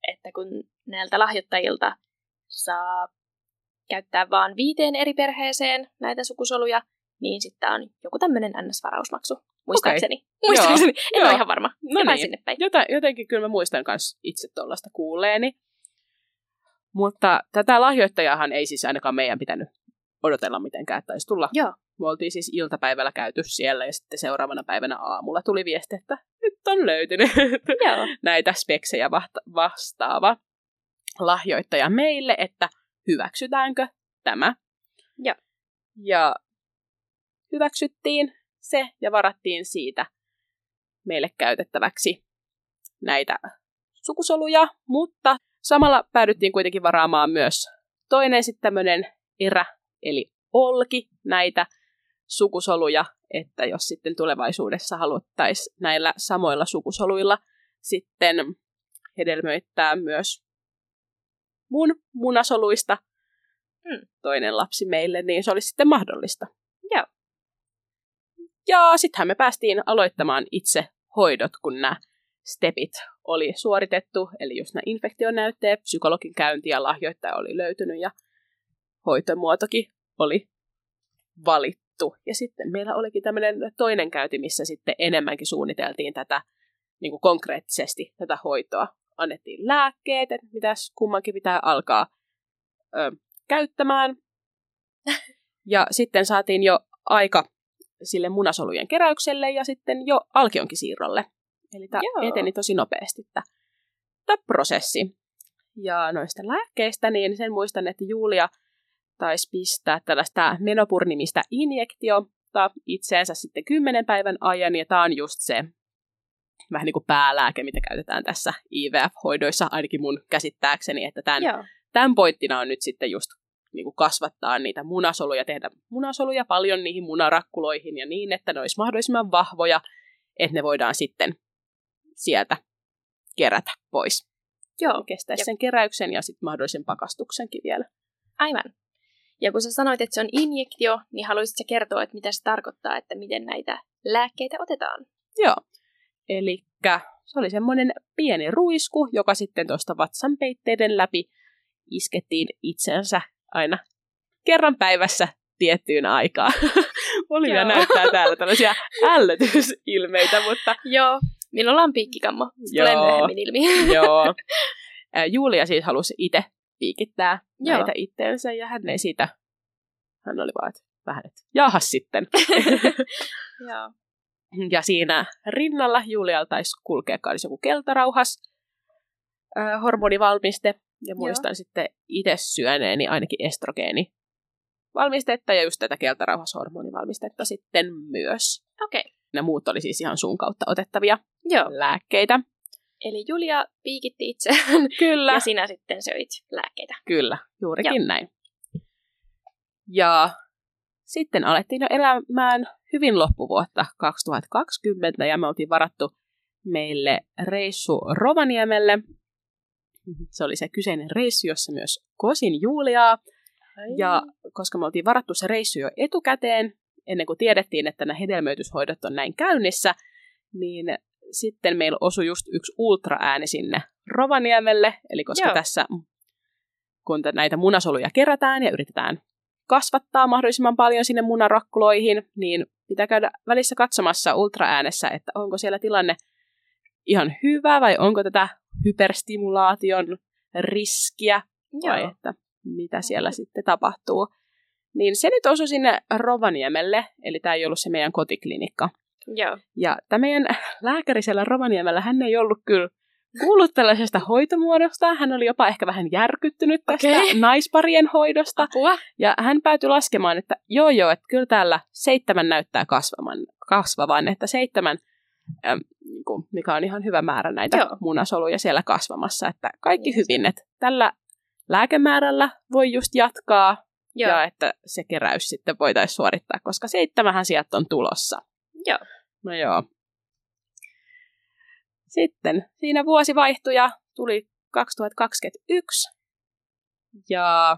että 0.08 0.30
kun 0.34 0.46
näiltä 0.86 1.18
lahjoittajilta 1.18 1.96
saa 2.48 3.08
käyttää 3.90 4.30
vaan 4.30 4.56
viiteen 4.56 4.96
eri 4.96 5.14
perheeseen 5.14 5.90
näitä 6.00 6.24
sukusoluja, 6.24 6.82
niin 7.20 7.42
sitten 7.42 7.72
on 7.72 7.90
joku 8.04 8.18
tämmöinen 8.18 8.52
NS-varausmaksu, 8.52 9.49
muistaakseni. 9.70 10.16
Okay. 10.16 10.48
Muistaakseni, 10.48 10.92
en 11.14 11.20
Joo. 11.20 11.28
ole 11.28 11.34
ihan 11.34 11.48
varma. 11.48 11.68
No 11.68 12.00
Jotain 12.00 12.16
niin. 12.16 12.18
sinne 12.18 12.38
päin. 12.44 12.56
Jota, 12.60 12.84
jotenkin 12.88 13.28
kyllä 13.28 13.42
mä 13.42 13.48
muistan 13.48 13.84
myös 13.86 14.18
itse 14.22 14.48
tuollaista 14.54 14.90
kuulleeni. 14.92 15.52
Mutta 16.94 17.40
tätä 17.52 17.80
lahjoittajahan 17.80 18.52
ei 18.52 18.66
siis 18.66 18.84
ainakaan 18.84 19.14
meidän 19.14 19.38
pitänyt 19.38 19.68
odotella 20.22 20.58
mitenkään, 20.60 20.98
että 20.98 21.06
taisi 21.06 21.26
tulla. 21.26 21.48
Joo. 21.52 21.72
Me 22.00 22.08
oltiin 22.08 22.32
siis 22.32 22.50
iltapäivällä 22.54 23.12
käyty 23.12 23.40
siellä 23.44 23.86
ja 23.86 23.92
sitten 23.92 24.18
seuraavana 24.18 24.62
päivänä 24.66 24.96
aamulla 24.96 25.42
tuli 25.42 25.64
viesti, 25.64 25.96
että 25.96 26.18
nyt 26.42 26.54
on 26.66 26.86
löytynyt 26.86 27.30
Joo. 27.86 28.06
näitä 28.22 28.52
speksejä 28.52 29.10
vasta- 29.10 29.40
vastaava 29.54 30.36
lahjoittaja 31.18 31.90
meille, 31.90 32.34
että 32.38 32.68
hyväksytäänkö 33.08 33.86
tämä. 34.24 34.54
Joo. 35.18 35.34
Ja 35.96 36.34
hyväksyttiin 37.52 38.32
se 38.60 38.88
ja 39.00 39.12
varattiin 39.12 39.64
siitä 39.64 40.06
meille 41.06 41.30
käytettäväksi 41.38 42.24
näitä 43.02 43.38
sukusoluja, 44.06 44.68
mutta 44.88 45.36
samalla 45.62 46.04
päädyttiin 46.12 46.52
kuitenkin 46.52 46.82
varaamaan 46.82 47.30
myös 47.30 47.64
toinen 48.08 48.44
sitten 48.44 48.60
tämmöinen 48.60 49.06
erä, 49.40 49.64
eli 50.02 50.32
olki 50.52 51.08
näitä 51.24 51.66
sukusoluja, 52.26 53.04
että 53.34 53.64
jos 53.64 53.82
sitten 53.82 54.16
tulevaisuudessa 54.16 54.96
haluttaisiin 54.96 55.76
näillä 55.80 56.14
samoilla 56.16 56.64
sukusoluilla 56.64 57.38
sitten 57.80 58.36
hedelmöittää 59.18 59.96
myös 59.96 60.44
mun 61.70 61.94
munasoluista 62.12 62.98
Mm. 63.84 64.08
toinen 64.22 64.56
lapsi 64.56 64.86
meille, 64.86 65.22
niin 65.22 65.44
se 65.44 65.50
olisi 65.50 65.68
sitten 65.68 65.88
mahdollista. 65.88 66.46
Joo. 66.90 67.04
Ja 68.70 68.96
sittenhän 68.96 69.28
me 69.28 69.34
päästiin 69.34 69.82
aloittamaan 69.86 70.44
itse 70.52 70.88
hoidot, 71.16 71.52
kun 71.62 71.80
nämä 71.80 71.96
stepit 72.44 72.92
oli 73.24 73.52
suoritettu, 73.56 74.30
eli 74.40 74.58
just 74.58 74.74
nämä 74.74 74.82
infektionäytteet, 74.86 75.80
psykologin 75.82 76.34
käynti 76.34 76.68
ja 76.68 76.82
lahjoittaja 76.82 77.36
oli 77.36 77.56
löytynyt 77.56 78.00
ja 78.00 78.10
hoitomuotokin 79.06 79.92
oli 80.18 80.48
valittu. 81.44 82.16
Ja 82.26 82.34
sitten 82.34 82.72
meillä 82.72 82.94
olikin 82.94 83.22
tämmöinen 83.22 83.54
toinen 83.76 84.10
käynti, 84.10 84.38
missä 84.38 84.64
sitten 84.64 84.94
enemmänkin 84.98 85.46
suunniteltiin 85.46 86.14
tätä 86.14 86.42
niin 87.00 87.10
kuin 87.10 87.20
konkreettisesti 87.20 88.14
tätä 88.18 88.38
hoitoa. 88.44 88.88
Annettiin 89.16 89.66
lääkkeet, 89.66 90.32
että 90.32 90.46
mitäs 90.52 90.92
kummankin 90.94 91.34
pitää 91.34 91.60
alkaa 91.62 92.06
ö, 92.96 93.12
käyttämään. 93.48 94.16
Ja 95.66 95.86
sitten 95.90 96.26
saatiin 96.26 96.62
jo 96.62 96.80
aika 97.04 97.44
sille 98.02 98.28
munasolujen 98.28 98.88
keräykselle 98.88 99.50
ja 99.50 99.64
sitten 99.64 100.06
jo 100.06 100.20
alkionkin 100.34 100.78
siirrolle. 100.78 101.24
Eli 101.74 101.88
tämä 101.88 102.02
eteni 102.28 102.52
tosi 102.52 102.74
nopeasti 102.74 103.22
tämä, 103.34 103.44
tämä 104.26 104.36
prosessi. 104.46 105.16
Ja 105.76 106.12
noista 106.12 106.42
lääkkeistä, 106.46 107.10
niin 107.10 107.36
sen 107.36 107.52
muistan, 107.52 107.88
että 107.88 108.04
Julia 108.04 108.48
taisi 109.18 109.48
pistää 109.52 110.00
tällaista 110.04 110.56
menopurnimista 110.60 111.42
injektiota 111.50 112.70
itseensä 112.86 113.34
sitten 113.34 113.64
kymmenen 113.64 114.06
päivän 114.06 114.36
ajan, 114.40 114.76
ja 114.76 114.84
tämä 114.84 115.02
on 115.02 115.16
just 115.16 115.36
se 115.38 115.64
vähän 116.72 116.84
niin 116.84 116.92
kuin 116.92 117.04
päälääke, 117.06 117.62
mitä 117.62 117.78
käytetään 117.88 118.24
tässä 118.24 118.52
IVF-hoidoissa, 118.70 119.68
ainakin 119.70 120.00
mun 120.00 120.22
käsittääkseni, 120.30 121.04
että 121.04 121.22
tämän, 121.22 121.42
Joo. 121.42 121.64
tämän 121.92 122.14
pointtina 122.14 122.60
on 122.60 122.68
nyt 122.68 122.80
sitten 122.80 123.10
just 123.10 123.30
niin 123.72 123.84
kuin 123.84 123.94
kasvattaa 123.96 124.58
niitä 124.58 124.84
munasoluja, 124.84 125.44
tehdä 125.44 125.70
munasoluja 125.88 126.44
paljon 126.44 126.84
niihin 126.84 127.04
munarakkuloihin 127.04 127.98
ja 127.98 128.06
niin, 128.06 128.32
että 128.32 128.52
ne 128.52 128.60
olisi 128.60 128.78
mahdollisimman 128.78 129.30
vahvoja, 129.30 129.80
että 130.38 130.54
ne 130.54 130.62
voidaan 130.62 130.94
sitten 130.94 131.34
sieltä 132.14 132.56
kerätä 133.36 133.70
pois. 133.90 134.30
Joo. 134.80 135.04
Kestäisi 135.06 135.44
sen 135.44 135.58
keräyksen 135.58 136.12
ja 136.12 136.22
sitten 136.22 136.46
mahdollisen 136.46 136.84
pakastuksenkin 136.84 137.60
vielä. 137.64 137.84
Aivan. 138.38 138.74
Ja 139.40 139.52
kun 139.52 139.62
sä 139.62 139.70
sanoit, 139.70 140.00
että 140.00 140.14
se 140.14 140.20
on 140.20 140.28
injektio, 140.32 140.98
niin 141.12 141.26
haluaisitko 141.26 141.64
kertoa, 141.68 142.02
että 142.02 142.14
mitä 142.14 142.32
se 142.32 142.42
tarkoittaa, 142.42 142.96
että 142.96 143.14
miten 143.14 143.44
näitä 143.44 143.82
lääkkeitä 144.04 144.56
otetaan? 144.60 145.06
Joo. 145.38 145.56
Eli 146.28 146.66
se 147.24 147.38
oli 147.38 147.50
semmoinen 147.50 147.92
pieni 148.16 148.50
ruisku, 148.50 149.08
joka 149.12 149.34
sitten 149.34 149.66
tuosta 149.66 149.96
vatsan 149.96 150.36
peitteiden 150.36 150.96
läpi 150.96 151.30
iskettiin 151.90 152.48
itsensä 152.62 153.20
aina 153.54 153.78
kerran 154.46 154.76
päivässä 154.78 155.28
tiettyyn 155.58 156.06
aikaan. 156.06 156.52
Olivia 157.30 157.64
näyttää 157.64 158.10
täällä 158.10 158.36
tällaisia 158.36 158.74
ällötysilmeitä, 159.14 160.40
mutta 160.48 160.76
Joo. 160.84 161.20
Minulla 161.52 161.82
on 161.82 161.92
piikkikammo. 161.92 162.50
Se 162.64 162.78
Joo. 162.78 162.88
tulee 162.88 163.06
myöhemmin 163.06 163.38
ilmi. 163.38 163.58
joo. 163.94 164.34
Julia 165.30 165.66
siis 165.66 165.84
halusi 165.84 166.14
itse 166.18 166.44
piikittää 166.78 167.40
Joo. 167.60 167.76
näitä 167.76 167.92
itteensä 167.94 168.52
ja 168.52 168.66
hän 168.66 168.88
ei 168.88 168.98
siitä, 168.98 169.28
hän 170.26 170.40
oli 170.40 170.52
vaan, 170.60 170.68
että 170.68 170.80
vähän, 171.06 171.22
että 171.26 171.40
jaha 171.54 171.80
sitten. 171.80 172.26
Joo. 173.68 173.92
Ja 174.70 174.82
siinä 174.82 175.24
rinnalla 175.46 176.02
Julialla 176.06 176.46
taisi 176.46 176.70
kulkea 176.84 177.18
joku 177.44 177.58
keltarauhas 177.58 178.42
hormonivalmiste. 179.82 180.74
Ja 181.06 181.14
muistan 181.14 181.56
sitten 181.56 181.88
itse 182.08 182.34
syöneeni 182.36 183.06
ainakin 183.06 183.46
estrogeeni 183.46 184.12
valmistetta 184.94 185.54
ja 185.54 185.62
just 185.62 185.78
tätä 185.78 185.96
keltarauhashormonivalmistetta 185.96 187.44
sitten 187.44 187.86
myös. 188.10 188.64
Okei. 188.84 189.00
Okay. 189.00 189.12
Ne 189.32 189.42
muut 189.42 189.68
oli 189.68 189.80
siis 189.80 190.00
ihan 190.00 190.18
suun 190.18 190.38
kautta 190.38 190.64
otettavia 190.68 191.18
Joo. 191.44 191.66
lääkkeitä. 191.68 192.40
Eli 193.04 193.24
Julia 193.28 193.64
piikitti 193.82 194.30
itseään 194.30 194.88
Kyllä, 194.98 195.32
ja 195.32 195.40
sinä 195.40 195.66
sitten 195.66 196.02
söit 196.02 196.28
lääkkeitä. 196.52 196.94
kyllä, 197.06 197.38
juurikin 197.60 198.06
näin. 198.06 198.28
Ja 199.88 200.30
sitten 201.04 201.44
alettiin 201.44 201.80
jo 201.80 201.86
elämään 201.90 202.66
hyvin 202.92 203.18
loppuvuotta 203.18 203.84
2020 203.98 205.26
ja 205.26 205.38
me 205.38 205.46
oltiin 205.46 205.68
varattu 205.68 206.10
meille 206.64 207.20
reissu 207.44 208.00
Rovaniemelle. 208.14 208.98
Se 210.30 210.44
oli 210.44 210.56
se 210.56 210.68
kyseinen 210.68 211.10
reissu, 211.10 211.46
jossa 211.46 211.72
myös 211.72 212.04
kosin 212.16 212.60
Juliaa. 212.60 213.18
Ja 213.96 214.22
koska 214.52 214.78
me 214.78 214.84
oltiin 214.84 215.04
varattu 215.04 215.34
se 215.34 215.46
reissu 215.46 215.78
jo 215.78 215.90
etukäteen, 215.96 216.72
ennen 217.06 217.26
kuin 217.26 217.38
tiedettiin, 217.38 217.86
että 217.86 218.04
nämä 218.04 218.18
hedelmöityshoidot 218.18 219.04
on 219.04 219.14
näin 219.14 219.34
käynnissä, 219.34 219.94
niin 220.52 220.86
sitten 221.30 221.76
meillä 221.76 221.98
osui 222.00 222.26
just 222.26 222.46
yksi 222.52 222.72
ultraääni 222.78 223.46
sinne 223.46 223.82
Rovaniemelle. 224.10 224.94
Eli 225.10 225.24
koska 225.24 225.48
Joo. 225.48 225.54
tässä, 225.54 225.86
kun 227.06 227.20
näitä 227.34 227.56
munasoluja 227.56 228.08
kerätään 228.14 228.62
ja 228.62 228.70
yritetään 228.70 229.22
kasvattaa 229.66 230.26
mahdollisimman 230.26 230.76
paljon 230.76 231.04
sinne 231.04 231.22
munarakkuloihin, 231.22 232.22
niin 232.36 232.66
pitää 232.88 233.06
käydä 233.06 233.30
välissä 233.46 233.74
katsomassa 233.74 234.34
ultraäänessä, 234.34 235.08
että 235.08 235.32
onko 235.34 235.58
siellä 235.58 235.78
tilanne 235.78 236.16
ihan 237.06 237.36
hyvä 237.42 237.80
vai 237.80 237.96
onko 237.98 238.22
tätä 238.22 238.48
hyperstimulaation 238.84 240.18
riskiä 240.60 241.42
vai 241.86 242.00
Joo. 242.00 242.10
että 242.10 242.34
mitä 242.64 243.02
siellä 243.02 243.30
sitten 243.30 243.64
tapahtuu. 243.64 244.28
Niin 244.94 245.16
se 245.16 245.28
nyt 245.28 245.46
osui 245.46 245.68
sinne 245.68 246.00
Rovaniemelle, 246.16 247.06
eli 247.22 247.40
tämä 247.40 247.54
ei 247.54 247.66
ollut 247.66 247.78
se 247.78 247.90
meidän 247.90 248.12
kotiklinikka. 248.12 248.88
Joo. 249.26 249.58
Ja 249.76 249.98
tämä 250.08 250.20
meidän 250.20 250.46
lääkäri 250.82 251.22
siellä 251.22 251.44
Rovaniemellä, 251.44 252.00
hän 252.00 252.22
ei 252.22 252.36
ollut 252.36 252.58
kyllä 252.64 252.88
kuullut 253.40 253.74
tällaisesta 253.74 254.18
hoitomuodosta. 254.18 255.14
Hän 255.14 255.32
oli 255.32 255.46
jopa 255.46 255.68
ehkä 255.68 255.86
vähän 255.86 256.06
järkyttynyt 256.12 256.80
tästä 256.86 257.08
Okei. 257.08 257.40
naisparien 257.40 258.06
hoidosta. 258.06 258.62
Apua. 258.62 258.98
Ja 259.18 259.34
hän 259.38 259.62
päätyi 259.62 259.88
laskemaan, 259.88 260.38
että 260.38 260.54
joo 260.68 260.90
joo, 260.90 261.10
että 261.10 261.24
kyllä 261.30 261.46
täällä 261.46 261.80
seitsemän 261.92 262.48
näyttää 262.48 262.86
kasvavan, 262.86 263.38
kasvavan 263.68 264.28
että 264.28 264.46
seitsemän, 264.46 264.98
niin 266.04 266.24
kuin, 266.24 266.46
mikä 266.52 266.74
on 266.74 266.84
ihan 266.84 267.04
hyvä 267.04 267.22
määrä 267.22 267.52
näitä 267.52 267.76
Joo. 267.76 267.86
joo. 267.86 267.96
munasoluja 268.00 268.58
siellä 268.58 268.82
kasvamassa, 268.82 269.48
että 269.48 269.70
kaikki 269.80 270.10
Niin. 270.10 270.16
hyvin, 270.16 270.46
että 270.46 270.62
tällä 270.78 271.12
lääkemäärällä 271.68 272.50
voi 272.72 272.92
just 272.92 273.14
jatkaa 273.14 273.84
Joo. 274.14 274.30
ja 274.30 274.44
että 274.44 274.74
se 274.86 275.04
keräys 275.04 275.48
sitten 275.48 275.76
voitaisiin 275.80 276.16
suorittaa, 276.16 276.58
koska 276.62 276.88
seitsemähän 276.88 277.44
sieltä 277.44 277.76
on 277.76 277.86
tulossa. 277.88 278.42
Joo. 278.86 278.98
No 279.44 279.54
joo. 279.54 279.82
Sitten 282.08 282.64
siinä 282.76 283.04
vuosi 283.04 283.34
vaihtui 283.34 283.74
ja 283.74 283.90
tuli 284.16 284.48
2021. 284.70 286.10
Ja 287.28 287.76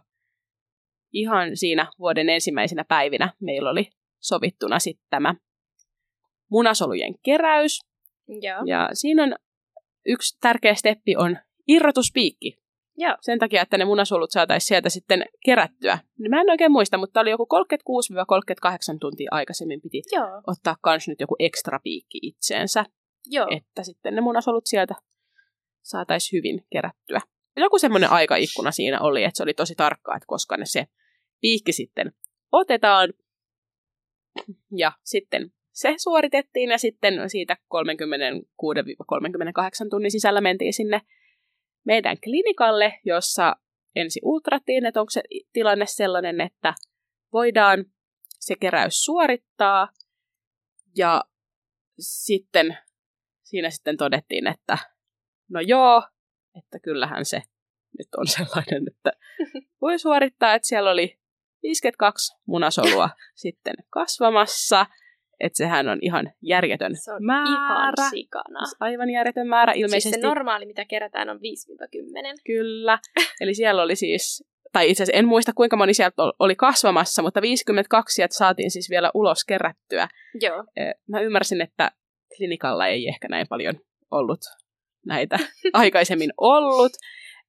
ihan 1.12 1.56
siinä 1.56 1.87
vuoden 1.98 2.28
ensimmäisenä 2.28 2.85
päivinä 2.85 3.32
meillä 3.40 3.70
oli 3.70 3.90
sovittuna 4.20 4.78
sitten 4.78 5.06
tämä 5.11 5.35
munasolujen 6.53 7.15
keräys. 7.23 7.81
Joo. 8.29 8.62
Ja 8.67 8.88
siinä 8.93 9.23
on 9.23 9.35
yksi 10.07 10.38
tärkeä 10.41 10.75
steppi 10.75 11.17
on 11.17 11.38
irrotuspiikki. 11.69 12.62
Joo. 12.97 13.17
Sen 13.21 13.38
takia, 13.38 13.62
että 13.62 13.79
ne 13.79 13.85
munasolut 13.85 14.31
saataisiin 14.31 14.69
sieltä 14.69 14.88
sitten 14.88 15.25
kerättyä. 15.45 15.99
Mä 16.29 16.41
en 16.41 16.51
oikein 16.51 16.73
muista, 16.73 16.99
mutta 16.99 17.21
oli 17.21 17.31
joku 17.31 17.47
36-38 18.95 18.99
tuntia 19.01 19.29
aikaisemmin 19.31 19.81
piti 19.81 20.03
Joo. 20.12 20.43
ottaa 20.47 20.77
kans 20.81 21.09
nyt 21.09 21.21
joku 21.21 21.37
ekstra 21.38 21.81
piikki 21.85 22.19
itseensä, 22.23 22.85
Joo. 23.27 23.47
että 23.51 23.83
sitten 23.83 24.15
ne 24.15 24.21
munasolut 24.21 24.67
sieltä 24.67 24.95
saataisiin 25.83 26.38
hyvin 26.38 26.67
kerättyä. 26.73 27.21
Joku 27.57 27.79
semmoinen 27.79 28.11
aikaikkuna 28.11 28.71
siinä 28.71 29.01
oli, 29.01 29.25
että 29.25 29.37
se 29.37 29.43
oli 29.43 29.55
tosi 29.55 29.75
tarkkaa, 29.75 30.17
että 30.17 30.27
koska 30.27 30.57
ne 30.57 30.67
se 30.67 30.87
piikki 31.41 31.73
sitten 31.73 32.12
otetaan. 32.53 33.12
Ja 34.77 34.93
sitten 35.05 35.53
se 35.72 35.94
suoritettiin 35.96 36.70
ja 36.70 36.78
sitten 36.78 37.30
siitä 37.30 37.56
36-38 37.56 37.56
tunnin 39.90 40.11
sisällä 40.11 40.40
mentiin 40.40 40.72
sinne 40.72 41.00
meidän 41.85 42.16
klinikalle, 42.24 43.00
jossa 43.04 43.56
ensi 43.96 44.20
ultrattiin, 44.24 44.87
että 44.87 45.00
onko 45.00 45.11
se 45.11 45.22
tilanne 45.52 45.87
sellainen, 45.87 46.40
että 46.40 46.74
voidaan 47.32 47.85
se 48.38 48.54
keräys 48.61 49.04
suorittaa 49.04 49.88
ja 50.96 51.24
sitten 52.00 52.78
siinä 53.42 53.70
sitten 53.70 53.96
todettiin, 53.96 54.46
että 54.46 54.78
no 55.50 55.61
joo, 55.61 56.02
että 56.58 56.78
kyllähän 56.78 57.24
se 57.24 57.42
nyt 57.98 58.08
on 58.16 58.26
sellainen, 58.26 58.82
että 58.88 59.12
voi 59.80 59.98
suorittaa, 59.98 60.54
että 60.54 60.68
siellä 60.68 60.90
oli 60.90 61.18
52 61.62 62.37
munasolua 62.46 63.11
sitten 63.35 63.74
kasvamassa, 63.90 64.87
että 65.42 65.57
sehän 65.57 65.88
on 65.88 65.98
ihan 66.02 66.33
järjetön 66.42 66.92
Se 66.96 67.12
on 67.12 67.24
määrä. 67.24 67.50
ihan 67.50 68.11
sikana. 68.11 68.61
Aivan 68.81 69.11
järjetön 69.11 69.46
määrä 69.48 69.72
ilmeisesti. 69.72 70.09
Siis 70.11 70.14
se 70.22 70.26
normaali, 70.28 70.66
mitä 70.66 70.85
kerätään, 70.85 71.28
on 71.31 71.37
5-10. 71.37 71.40
Kyllä. 72.46 72.98
Eli 73.40 73.55
siellä 73.55 73.83
oli 73.83 73.96
siis, 73.96 74.44
tai 74.72 74.90
itse 74.90 75.02
asiassa 75.02 75.18
en 75.18 75.28
muista 75.28 75.52
kuinka 75.52 75.76
moni 75.76 75.94
sieltä 75.94 76.22
ol- 76.22 76.33
oli 76.38 76.57
kasvamassa, 76.57 77.22
mutta 77.22 77.42
52 77.42 78.14
sieltä 78.14 78.35
saatiin 78.35 78.70
siis 78.70 78.90
vielä 78.90 79.11
ulos 79.14 79.44
kerättyä. 79.44 80.09
Joo. 80.40 80.64
Eh, 80.76 80.94
Mä 81.09 81.20
ymmärsin, 81.20 81.61
että 81.61 81.90
klinikalla 82.37 82.87
ei 82.87 83.09
ehkä 83.09 83.28
näin 83.28 83.46
paljon 83.48 83.74
ollut 84.11 84.40
näitä 85.07 85.38
aikaisemmin 85.72 86.31
ollut, 86.40 86.92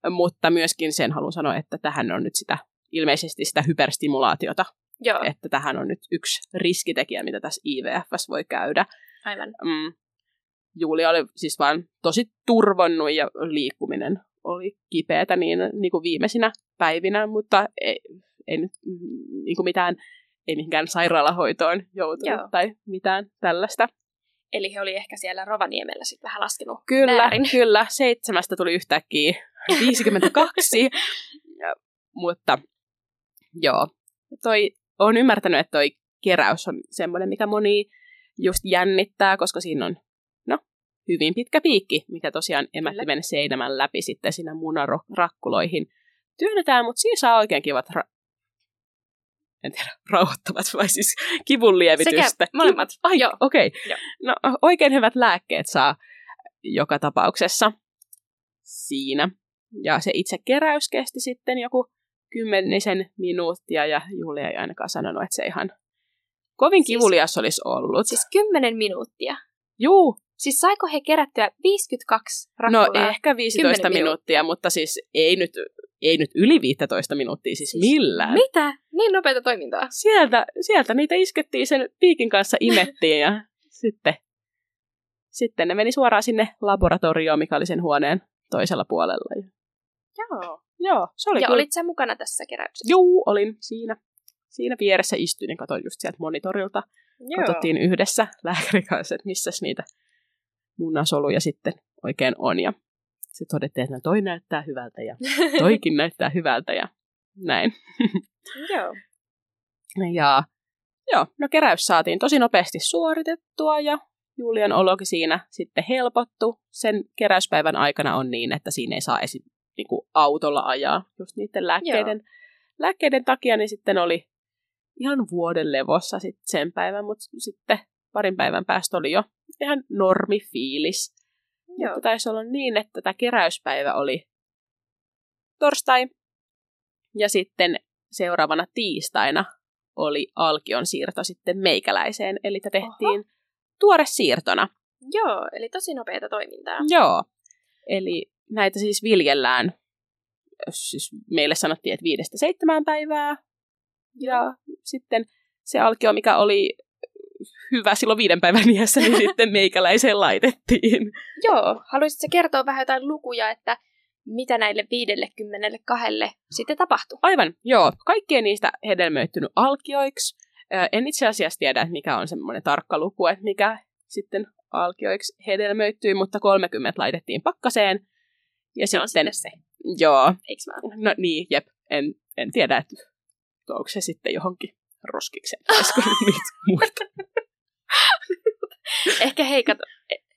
mutta 0.10 0.50
myöskin 0.50 0.94
sen 0.94 1.12
haluan 1.12 1.32
sanoa, 1.32 1.56
että 1.56 1.78
tähän 1.78 2.12
on 2.12 2.24
nyt 2.24 2.36
sitä 2.36 2.58
ilmeisesti 2.92 3.46
sitä 3.46 3.62
hyperstimulaatiota, 3.62 4.66
Joo, 5.00 5.20
että 5.24 5.50
tähän 5.50 5.78
on 5.78 5.88
nyt 5.88 6.00
yksi 6.12 6.50
riskitekijä, 6.54 7.24
mitä 7.24 7.40
tässä 7.40 7.62
IVFS 7.66 8.30
voi 8.30 8.44
käydä. 8.44 8.86
aivan. 9.26 9.50
Mm. 9.64 9.94
Julia 10.76 11.10
oli 11.10 11.26
siis 11.36 11.60
vaan 11.60 11.84
tosi 12.02 12.26
turvonnut 12.48 13.12
ja 13.12 13.26
liikkuminen 13.34 14.20
oli 14.44 14.78
kipeätä 14.90 15.36
niin, 15.36 15.60
niin 15.80 15.92
kuin 15.92 16.04
viimeisinä 16.04 16.52
päivinä, 16.78 17.28
mutta 17.28 17.68
ei, 17.82 18.00
ei 18.48 18.58
nyt 18.58 18.72
mm, 18.86 19.44
niin 19.46 19.56
kuin 19.56 19.64
mitään, 19.64 19.96
ei 20.48 20.56
mihinkään 20.56 20.88
sairaalahoitoon 20.88 21.84
joutunut 21.94 22.40
Joo. 22.40 22.48
tai 22.52 22.76
mitään 22.88 23.26
tällaista. 23.40 23.88
Eli 24.54 24.74
he 24.74 24.82
oli 24.82 24.96
ehkä 24.96 25.18
siellä 25.18 25.46
Rovaniemellä 25.46 26.04
sitten 26.04 26.28
vähän 26.28 26.42
laskenut 26.42 26.80
Kyllä, 26.86 27.18
väärin. 27.22 27.50
kyllä. 27.52 27.86
Seitsemästä 27.90 28.56
tuli 28.56 28.74
yhtäkkiä 28.74 29.34
52, 29.80 30.80
ja, 31.62 31.76
mutta 32.16 32.58
joo. 33.54 33.88
Toi, 34.44 34.70
olen 35.00 35.18
ymmärtänyt, 35.18 35.60
että 35.60 35.78
toi 35.78 35.92
keräys 36.24 36.68
on 36.68 36.82
semmoinen, 36.92 37.30
mikä 37.30 37.48
moni 37.48 37.86
just 38.38 38.60
jännittää, 38.64 39.38
koska 39.38 39.60
siinä 39.60 39.86
on 39.86 39.98
no, 40.48 40.60
hyvin 41.08 41.34
pitkä 41.36 41.62
piikki, 41.62 42.06
mikä 42.08 42.32
tosiaan 42.32 42.68
emättimen 42.74 43.24
seinämän 43.24 43.78
läpi 43.78 44.02
sitten 44.02 44.34
siinä 44.34 44.54
munarakkuloihin 44.54 45.88
työnnetään, 46.40 46.86
mutta 46.86 47.00
siinä 47.00 47.16
saa 47.20 47.38
oikein 47.38 47.62
kivat 47.64 47.86
ra- 47.90 48.14
en 49.64 49.72
tiedä, 49.72 49.90
rauhoittavat 50.10 50.66
vai 50.74 50.90
siis 50.90 51.16
kivun 51.46 51.80
lievitystä. 51.80 52.30
Sekä 52.30 52.48
molemmat. 52.54 52.90
Ai, 53.04 53.20
Joo. 53.20 53.32
okei. 53.40 53.72
Joo. 53.90 53.98
No 54.24 54.36
oikein 54.62 54.94
hyvät 54.94 55.16
lääkkeet 55.16 55.66
saa 55.68 55.96
joka 56.64 57.00
tapauksessa 57.00 57.72
siinä. 58.62 59.30
Ja 59.84 60.00
se 60.00 60.12
itse 60.14 60.38
keräys 60.46 60.90
kesti 60.90 61.20
sitten 61.20 61.58
joku 61.58 61.93
kymmenisen 62.34 63.10
minuuttia 63.18 63.86
ja 63.86 64.02
Julia 64.20 64.50
ei 64.50 64.56
ainakaan 64.58 64.90
sanonut, 64.90 65.24
että 65.24 65.36
se 65.36 65.46
ihan 65.46 65.72
kovin 66.56 66.84
Siis- 66.86 66.98
kivulias 67.00 67.38
olisi 67.38 67.62
ollut. 67.66 68.08
Siis 68.08 68.28
10 68.32 68.78
minuuttia. 68.78 69.36
Juu, 69.80 70.16
Siis 70.38 70.60
saiko 70.60 70.88
he 70.88 71.02
kerättyä 71.02 71.50
52 71.64 72.50
no 72.72 72.80
rakkulaa? 72.80 73.10
ehkä 73.10 73.36
15 73.38 73.90
10 73.90 74.04
minuuttia, 74.04 74.44
mutta 74.44 74.70
siis 74.70 75.02
ei 75.14 75.36
nyt, 75.36 75.52
ei 76.02 76.18
nyt 76.18 76.30
yli 76.36 76.62
15 76.62 77.16
minuuttia 77.16 77.56
siis 77.56 77.78
millään. 77.80 78.34
Mitä? 78.34 78.74
Niin 78.92 79.12
nopeata 79.14 79.42
toimintaa. 79.42 79.88
Sieltä, 79.90 80.46
sieltä 80.62 80.94
niitä 80.94 81.16
iskettiin 81.16 81.68
sen 81.68 81.90
piikin 82.00 82.30
kanssa 82.30 82.58
imettiin 82.60 83.20
ja 83.20 83.44
sitten, 83.82 84.14
sitten 85.32 85.68
ne 85.68 85.76
meni 85.76 85.92
suoraan 85.92 86.24
sinne 86.24 86.48
laboratorioon, 86.62 87.40
mikä 87.40 87.56
oli 87.56 87.66
sen 87.66 87.82
huoneen 87.82 88.22
toisella 88.52 88.86
puolella. 88.90 89.46
Joo. 90.18 90.62
Joo, 90.84 91.08
se 91.16 91.30
oli 91.30 91.42
ja 91.42 91.48
kyllä. 91.48 91.56
olit 91.56 91.72
sä 91.74 91.84
mukana 91.84 92.16
tässä 92.16 92.44
keräyksessä? 92.50 92.92
Juu, 92.92 93.24
olin 93.26 93.58
siinä. 93.60 93.98
Siinä 94.50 94.76
vieressä 94.80 95.16
istuin 95.20 95.50
ja 95.50 95.56
katsoin 95.56 95.84
just 95.84 95.96
sieltä 96.00 96.18
monitorilta. 96.20 96.84
Joo. 97.20 97.38
Katsottiin 97.38 97.78
yhdessä 97.78 98.28
lääkärin 98.44 98.86
kanssa, 98.90 99.16
että 99.16 99.26
missäs 99.26 99.62
niitä 99.62 99.84
munasoluja 100.78 101.40
sitten 101.40 101.74
oikein 102.04 102.36
on. 102.38 102.60
Ja 102.60 102.74
se 103.34 103.46
todettiin, 103.50 103.84
että 103.84 103.96
no 103.96 104.00
toi 104.04 104.22
näyttää 104.22 104.62
hyvältä 104.62 105.02
ja 105.02 105.18
toikin 105.60 105.98
näyttää 105.98 106.30
hyvältä 106.30 106.74
ja 106.74 106.88
näin. 107.46 107.74
Joo. 108.70 108.94
Ja 110.14 110.44
joo, 111.12 111.26
no 111.40 111.48
keräys 111.52 111.86
saatiin 111.86 112.20
tosi 112.20 112.40
nopeasti 112.40 112.80
suoritettua 112.80 113.80
ja 113.80 113.98
Julian 114.38 114.72
olokin 114.72 115.08
siinä 115.08 115.48
sitten 115.50 115.84
helpottu. 115.90 116.62
Sen 116.72 117.04
keräyspäivän 117.16 117.76
aikana 117.76 118.16
on 118.16 118.32
niin, 118.32 118.52
että 118.52 118.72
siinä 118.72 118.96
ei 118.96 119.02
saa 119.02 119.20
esim. 119.20 119.42
Niin 119.78 119.88
kuin 119.88 120.08
autolla 120.14 120.62
ajaa 120.62 121.04
just 121.20 121.38
niiden 121.38 121.68
lääkkeiden, 121.68 122.24
lääkkeiden 122.80 123.26
takia, 123.26 123.58
niin 123.58 123.70
sitten 123.70 123.98
oli 123.98 124.28
ihan 125.00 125.20
vuoden 125.32 125.72
levossa 125.72 126.20
sitten 126.20 126.44
sen 126.46 126.72
päivän, 126.72 127.06
mutta 127.06 127.26
sitten 127.38 127.80
parin 128.14 128.36
päivän 128.36 128.66
päästä 128.66 128.98
oli 128.98 129.12
jo 129.12 129.24
ihan 129.62 129.84
normi 129.90 130.40
fiilis. 130.52 131.16
Joo. 131.78 131.94
Mutta 131.94 132.02
taisi 132.10 132.30
olla 132.30 132.44
niin, 132.44 132.78
että 132.78 133.02
tämä 133.02 133.14
keräyspäivä 133.14 133.94
oli 133.94 134.28
torstai 135.60 136.08
ja 137.16 137.30
sitten 137.30 137.76
seuraavana 138.12 138.66
tiistaina 138.74 139.46
oli 139.96 140.28
alkion 140.36 140.86
siirto 140.86 141.24
sitten 141.24 141.58
meikäläiseen, 141.58 142.40
eli 142.44 142.60
tämä 142.60 142.72
tehtiin 142.72 143.26
tuore 143.80 144.06
siirtona. 144.06 144.68
Joo, 145.14 145.48
eli 145.54 145.70
tosi 145.70 145.94
nopeata 145.94 146.30
toimintaa. 146.30 146.80
Joo, 146.90 147.24
eli 147.88 148.33
näitä 148.50 148.80
siis 148.80 149.04
viljellään, 149.04 149.74
siis 150.70 151.12
meille 151.32 151.56
sanottiin, 151.56 151.94
että 151.94 152.04
viidestä 152.04 152.38
seitsemään 152.38 152.86
päivää, 152.86 153.38
ja 154.20 154.54
sitten 154.84 155.26
se 155.64 155.80
alkio, 155.80 156.14
mikä 156.14 156.38
oli 156.38 156.78
hyvä 157.72 157.96
silloin 157.96 158.18
viiden 158.18 158.42
päivän 158.42 158.70
iässä, 158.70 159.00
niin 159.00 159.18
sitten 159.28 159.52
meikäläiseen 159.52 160.20
laitettiin. 160.20 161.12
Joo, 161.44 161.84
haluaisitko 161.92 162.28
kertoa 162.32 162.66
vähän 162.66 162.82
jotain 162.82 163.08
lukuja, 163.08 163.50
että 163.50 163.78
mitä 164.26 164.58
näille 164.58 164.88
52 164.92 166.08
sitten 166.52 166.78
tapahtui? 166.78 167.20
Aivan, 167.22 167.54
joo. 167.64 167.92
Kaikkien 168.06 168.44
niistä 168.44 168.72
hedelmöittynyt 168.88 169.52
alkioiksi. 169.56 170.36
En 170.92 171.08
itse 171.08 171.28
asiassa 171.28 171.60
tiedä, 171.60 171.88
mikä 171.92 172.18
on 172.18 172.28
semmoinen 172.28 172.64
tarkka 172.64 173.00
luku, 173.00 173.28
että 173.28 173.44
mikä 173.44 173.80
sitten 174.08 174.48
alkioiksi 174.72 175.34
hedelmöittyi, 175.48 176.14
mutta 176.14 176.40
30 176.40 177.02
laitettiin 177.02 177.42
pakkaseen. 177.42 178.08
Ja 178.76 178.88
Se 178.88 179.00
on 179.00 179.08
sitten, 179.08 179.34
se, 179.34 179.50
joo, 179.98 180.34
eikö 180.50 180.62
vaan? 180.68 181.02
no 181.04 181.16
niin, 181.18 181.48
jep, 181.50 181.68
en, 181.90 182.06
en 182.38 182.52
tiedä, 182.52 182.78
että 182.78 182.96
onko 183.70 183.88
se 183.88 184.02
sitten 184.02 184.34
johonkin 184.34 184.78
roskikseen. 185.14 185.62
Olisiko 185.76 186.02
niitä 186.26 186.50
muita? 186.68 187.04
Ehkä 189.28 189.44
hei, 189.44 189.64
kato, 189.64 189.84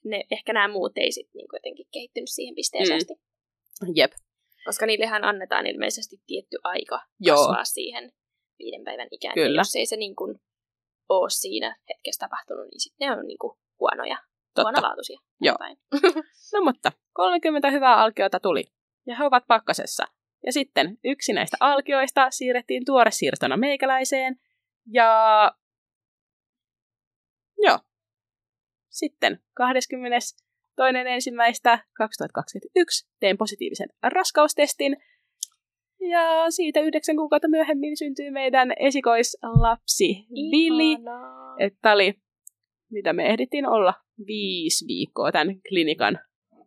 ne, 0.04 0.24
ehkä 0.30 0.52
nämä 0.52 0.68
muut 0.68 0.92
ei 0.98 1.12
sitten 1.12 1.32
niin 1.38 1.46
jotenkin 1.52 1.86
kehittynyt 1.92 2.28
siihen 2.30 2.54
pisteeseen 2.54 2.96
Mm. 2.96 2.96
asti. 2.96 3.14
Jep, 3.94 4.12
Koska 4.64 4.86
niillehän 4.86 5.24
annetaan 5.24 5.66
ilmeisesti 5.66 6.16
tietty 6.26 6.56
aika 6.64 7.00
Joo. 7.20 7.36
kasvaa 7.36 7.64
siihen 7.64 8.12
viiden 8.58 8.84
päivän 8.84 9.08
ikään. 9.10 9.32
Ja 9.36 9.42
Kyllä. 9.46 9.60
Jos 9.60 9.76
ei 9.76 9.86
se 9.86 9.96
niin 9.96 10.16
kuin 10.16 10.40
ole 11.08 11.30
siinä 11.30 11.76
hetkessä 11.88 12.18
tapahtunut, 12.26 12.64
niin 12.70 12.80
sitten 12.80 13.08
ne 13.08 13.16
on 13.16 13.26
niin 13.26 13.38
kuin 13.38 13.58
huonoja, 13.80 14.18
totta. 14.56 14.70
huonolaatuisia. 14.70 15.18
Joo. 15.40 15.56
Näin. 15.60 15.76
No 16.54 16.60
mutta 16.64 16.92
30 17.12 17.70
hyvää 17.70 17.96
alkiota 17.96 18.40
tuli, 18.40 18.64
ja 19.06 19.16
he 19.16 19.24
ovat 19.24 19.44
pakkasessa. 19.46 20.04
Ja 20.46 20.52
sitten 20.52 20.98
yksi 21.04 21.32
näistä 21.32 21.56
alkioista 21.60 22.30
siirrettiin 22.30 22.84
tuoresiirtona 22.84 23.56
meikäläiseen, 23.56 24.36
ja 24.92 25.52
joo. 27.58 27.78
Sitten 28.88 29.40
20. 29.54 30.18
toinen 30.76 31.06
ensimmäistä 31.06 31.78
2021 31.96 33.08
tein 33.20 33.38
positiivisen 33.38 33.88
raskaustestin. 34.02 34.96
Ja 36.00 36.50
siitä 36.50 36.80
yhdeksän 36.80 37.16
kuukautta 37.16 37.48
myöhemmin 37.48 37.96
syntyi 37.96 38.30
meidän 38.30 38.72
esikoislapsi 38.78 40.26
Vili. 40.30 40.98
Että 41.58 41.92
oli, 41.92 42.14
mitä 42.90 43.12
me 43.12 43.26
ehdittiin 43.26 43.66
olla, 43.66 43.94
viisi 44.26 44.86
viikkoa 44.86 45.32
tämän 45.32 45.60
klinikan 45.68 46.18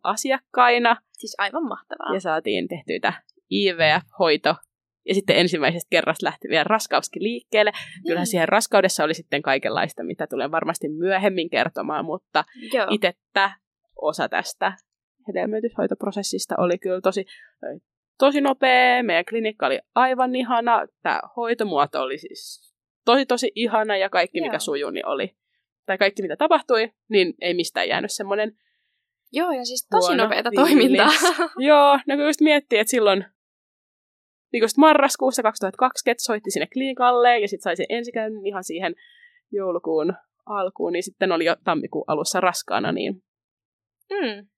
asiakkaina. 0.02 0.96
Siis 1.12 1.34
aivan 1.38 1.68
mahtavaa. 1.68 2.14
Ja 2.14 2.20
saatiin 2.20 2.68
tehtyä 2.68 3.12
IVF-hoito 3.50 4.54
ja 5.08 5.14
sitten 5.14 5.36
ensimmäisestä 5.36 5.88
kerrasta 5.90 6.26
lähti 6.26 6.48
vielä 6.48 6.64
raskauskin 6.64 7.22
liikkeelle. 7.22 7.72
Kyllähän 8.06 8.26
mm. 8.26 8.30
siihen 8.30 8.48
raskaudessa 8.48 9.04
oli 9.04 9.14
sitten 9.14 9.42
kaikenlaista, 9.42 10.02
mitä 10.02 10.26
tulen 10.26 10.50
varmasti 10.50 10.88
myöhemmin 10.88 11.50
kertomaan, 11.50 12.04
mutta 12.04 12.44
itse 12.90 13.14
osa 13.96 14.28
tästä 14.28 14.72
hedelmöityshoitoprosessista 15.28 16.54
oli 16.58 16.78
kyllä 16.78 17.00
tosi, 17.00 17.24
tosi 18.18 18.40
nopea. 18.40 19.02
Meidän 19.02 19.24
klinikka 19.24 19.66
oli 19.66 19.78
aivan 19.94 20.36
ihana. 20.36 20.86
Tämä 21.02 21.20
hoitomuoto 21.36 22.02
oli 22.02 22.18
siis 22.18 22.74
tosi 23.04 23.26
tosi 23.26 23.52
ihana 23.54 23.96
ja 23.96 24.08
kaikki 24.10 24.38
Joo. 24.38 24.46
mikä 24.46 24.58
sujui 24.58 24.92
niin 24.92 25.06
oli, 25.06 25.36
tai 25.90 25.98
kaikki 25.98 26.22
mitä 26.22 26.36
tapahtui, 26.36 26.92
niin 27.08 27.34
ei 27.40 27.54
mistään 27.54 27.88
jäänyt 27.88 28.10
semmoinen 28.12 28.58
Joo, 29.32 29.50
ja 29.50 29.64
siis 29.64 29.88
tosi 29.90 30.16
nopeata 30.16 30.50
toimintaa. 30.54 31.08
Joo, 31.68 31.98
no 32.06 32.16
kun 32.16 32.26
just 32.26 32.40
miettii, 32.40 32.78
että 32.78 32.90
silloin 32.90 33.24
niin 34.52 34.60
just 34.60 34.76
marraskuussa 34.76 35.42
2020 35.42 36.24
soitti 36.24 36.50
sinne 36.50 36.66
klinikalle 36.72 37.38
ja 37.38 37.48
sitten 37.48 37.62
sai 37.62 37.76
sen 37.76 37.86
ensikäynnin 37.88 38.46
ihan 38.46 38.64
siihen 38.64 38.94
joulukuun 39.52 40.14
alkuun, 40.46 40.92
niin 40.92 41.02
sitten 41.02 41.32
oli 41.32 41.44
jo 41.44 41.56
tammikuun 41.64 42.04
alussa 42.06 42.40
raskaana, 42.40 42.92
niin 42.92 43.22
mm. 44.10 44.48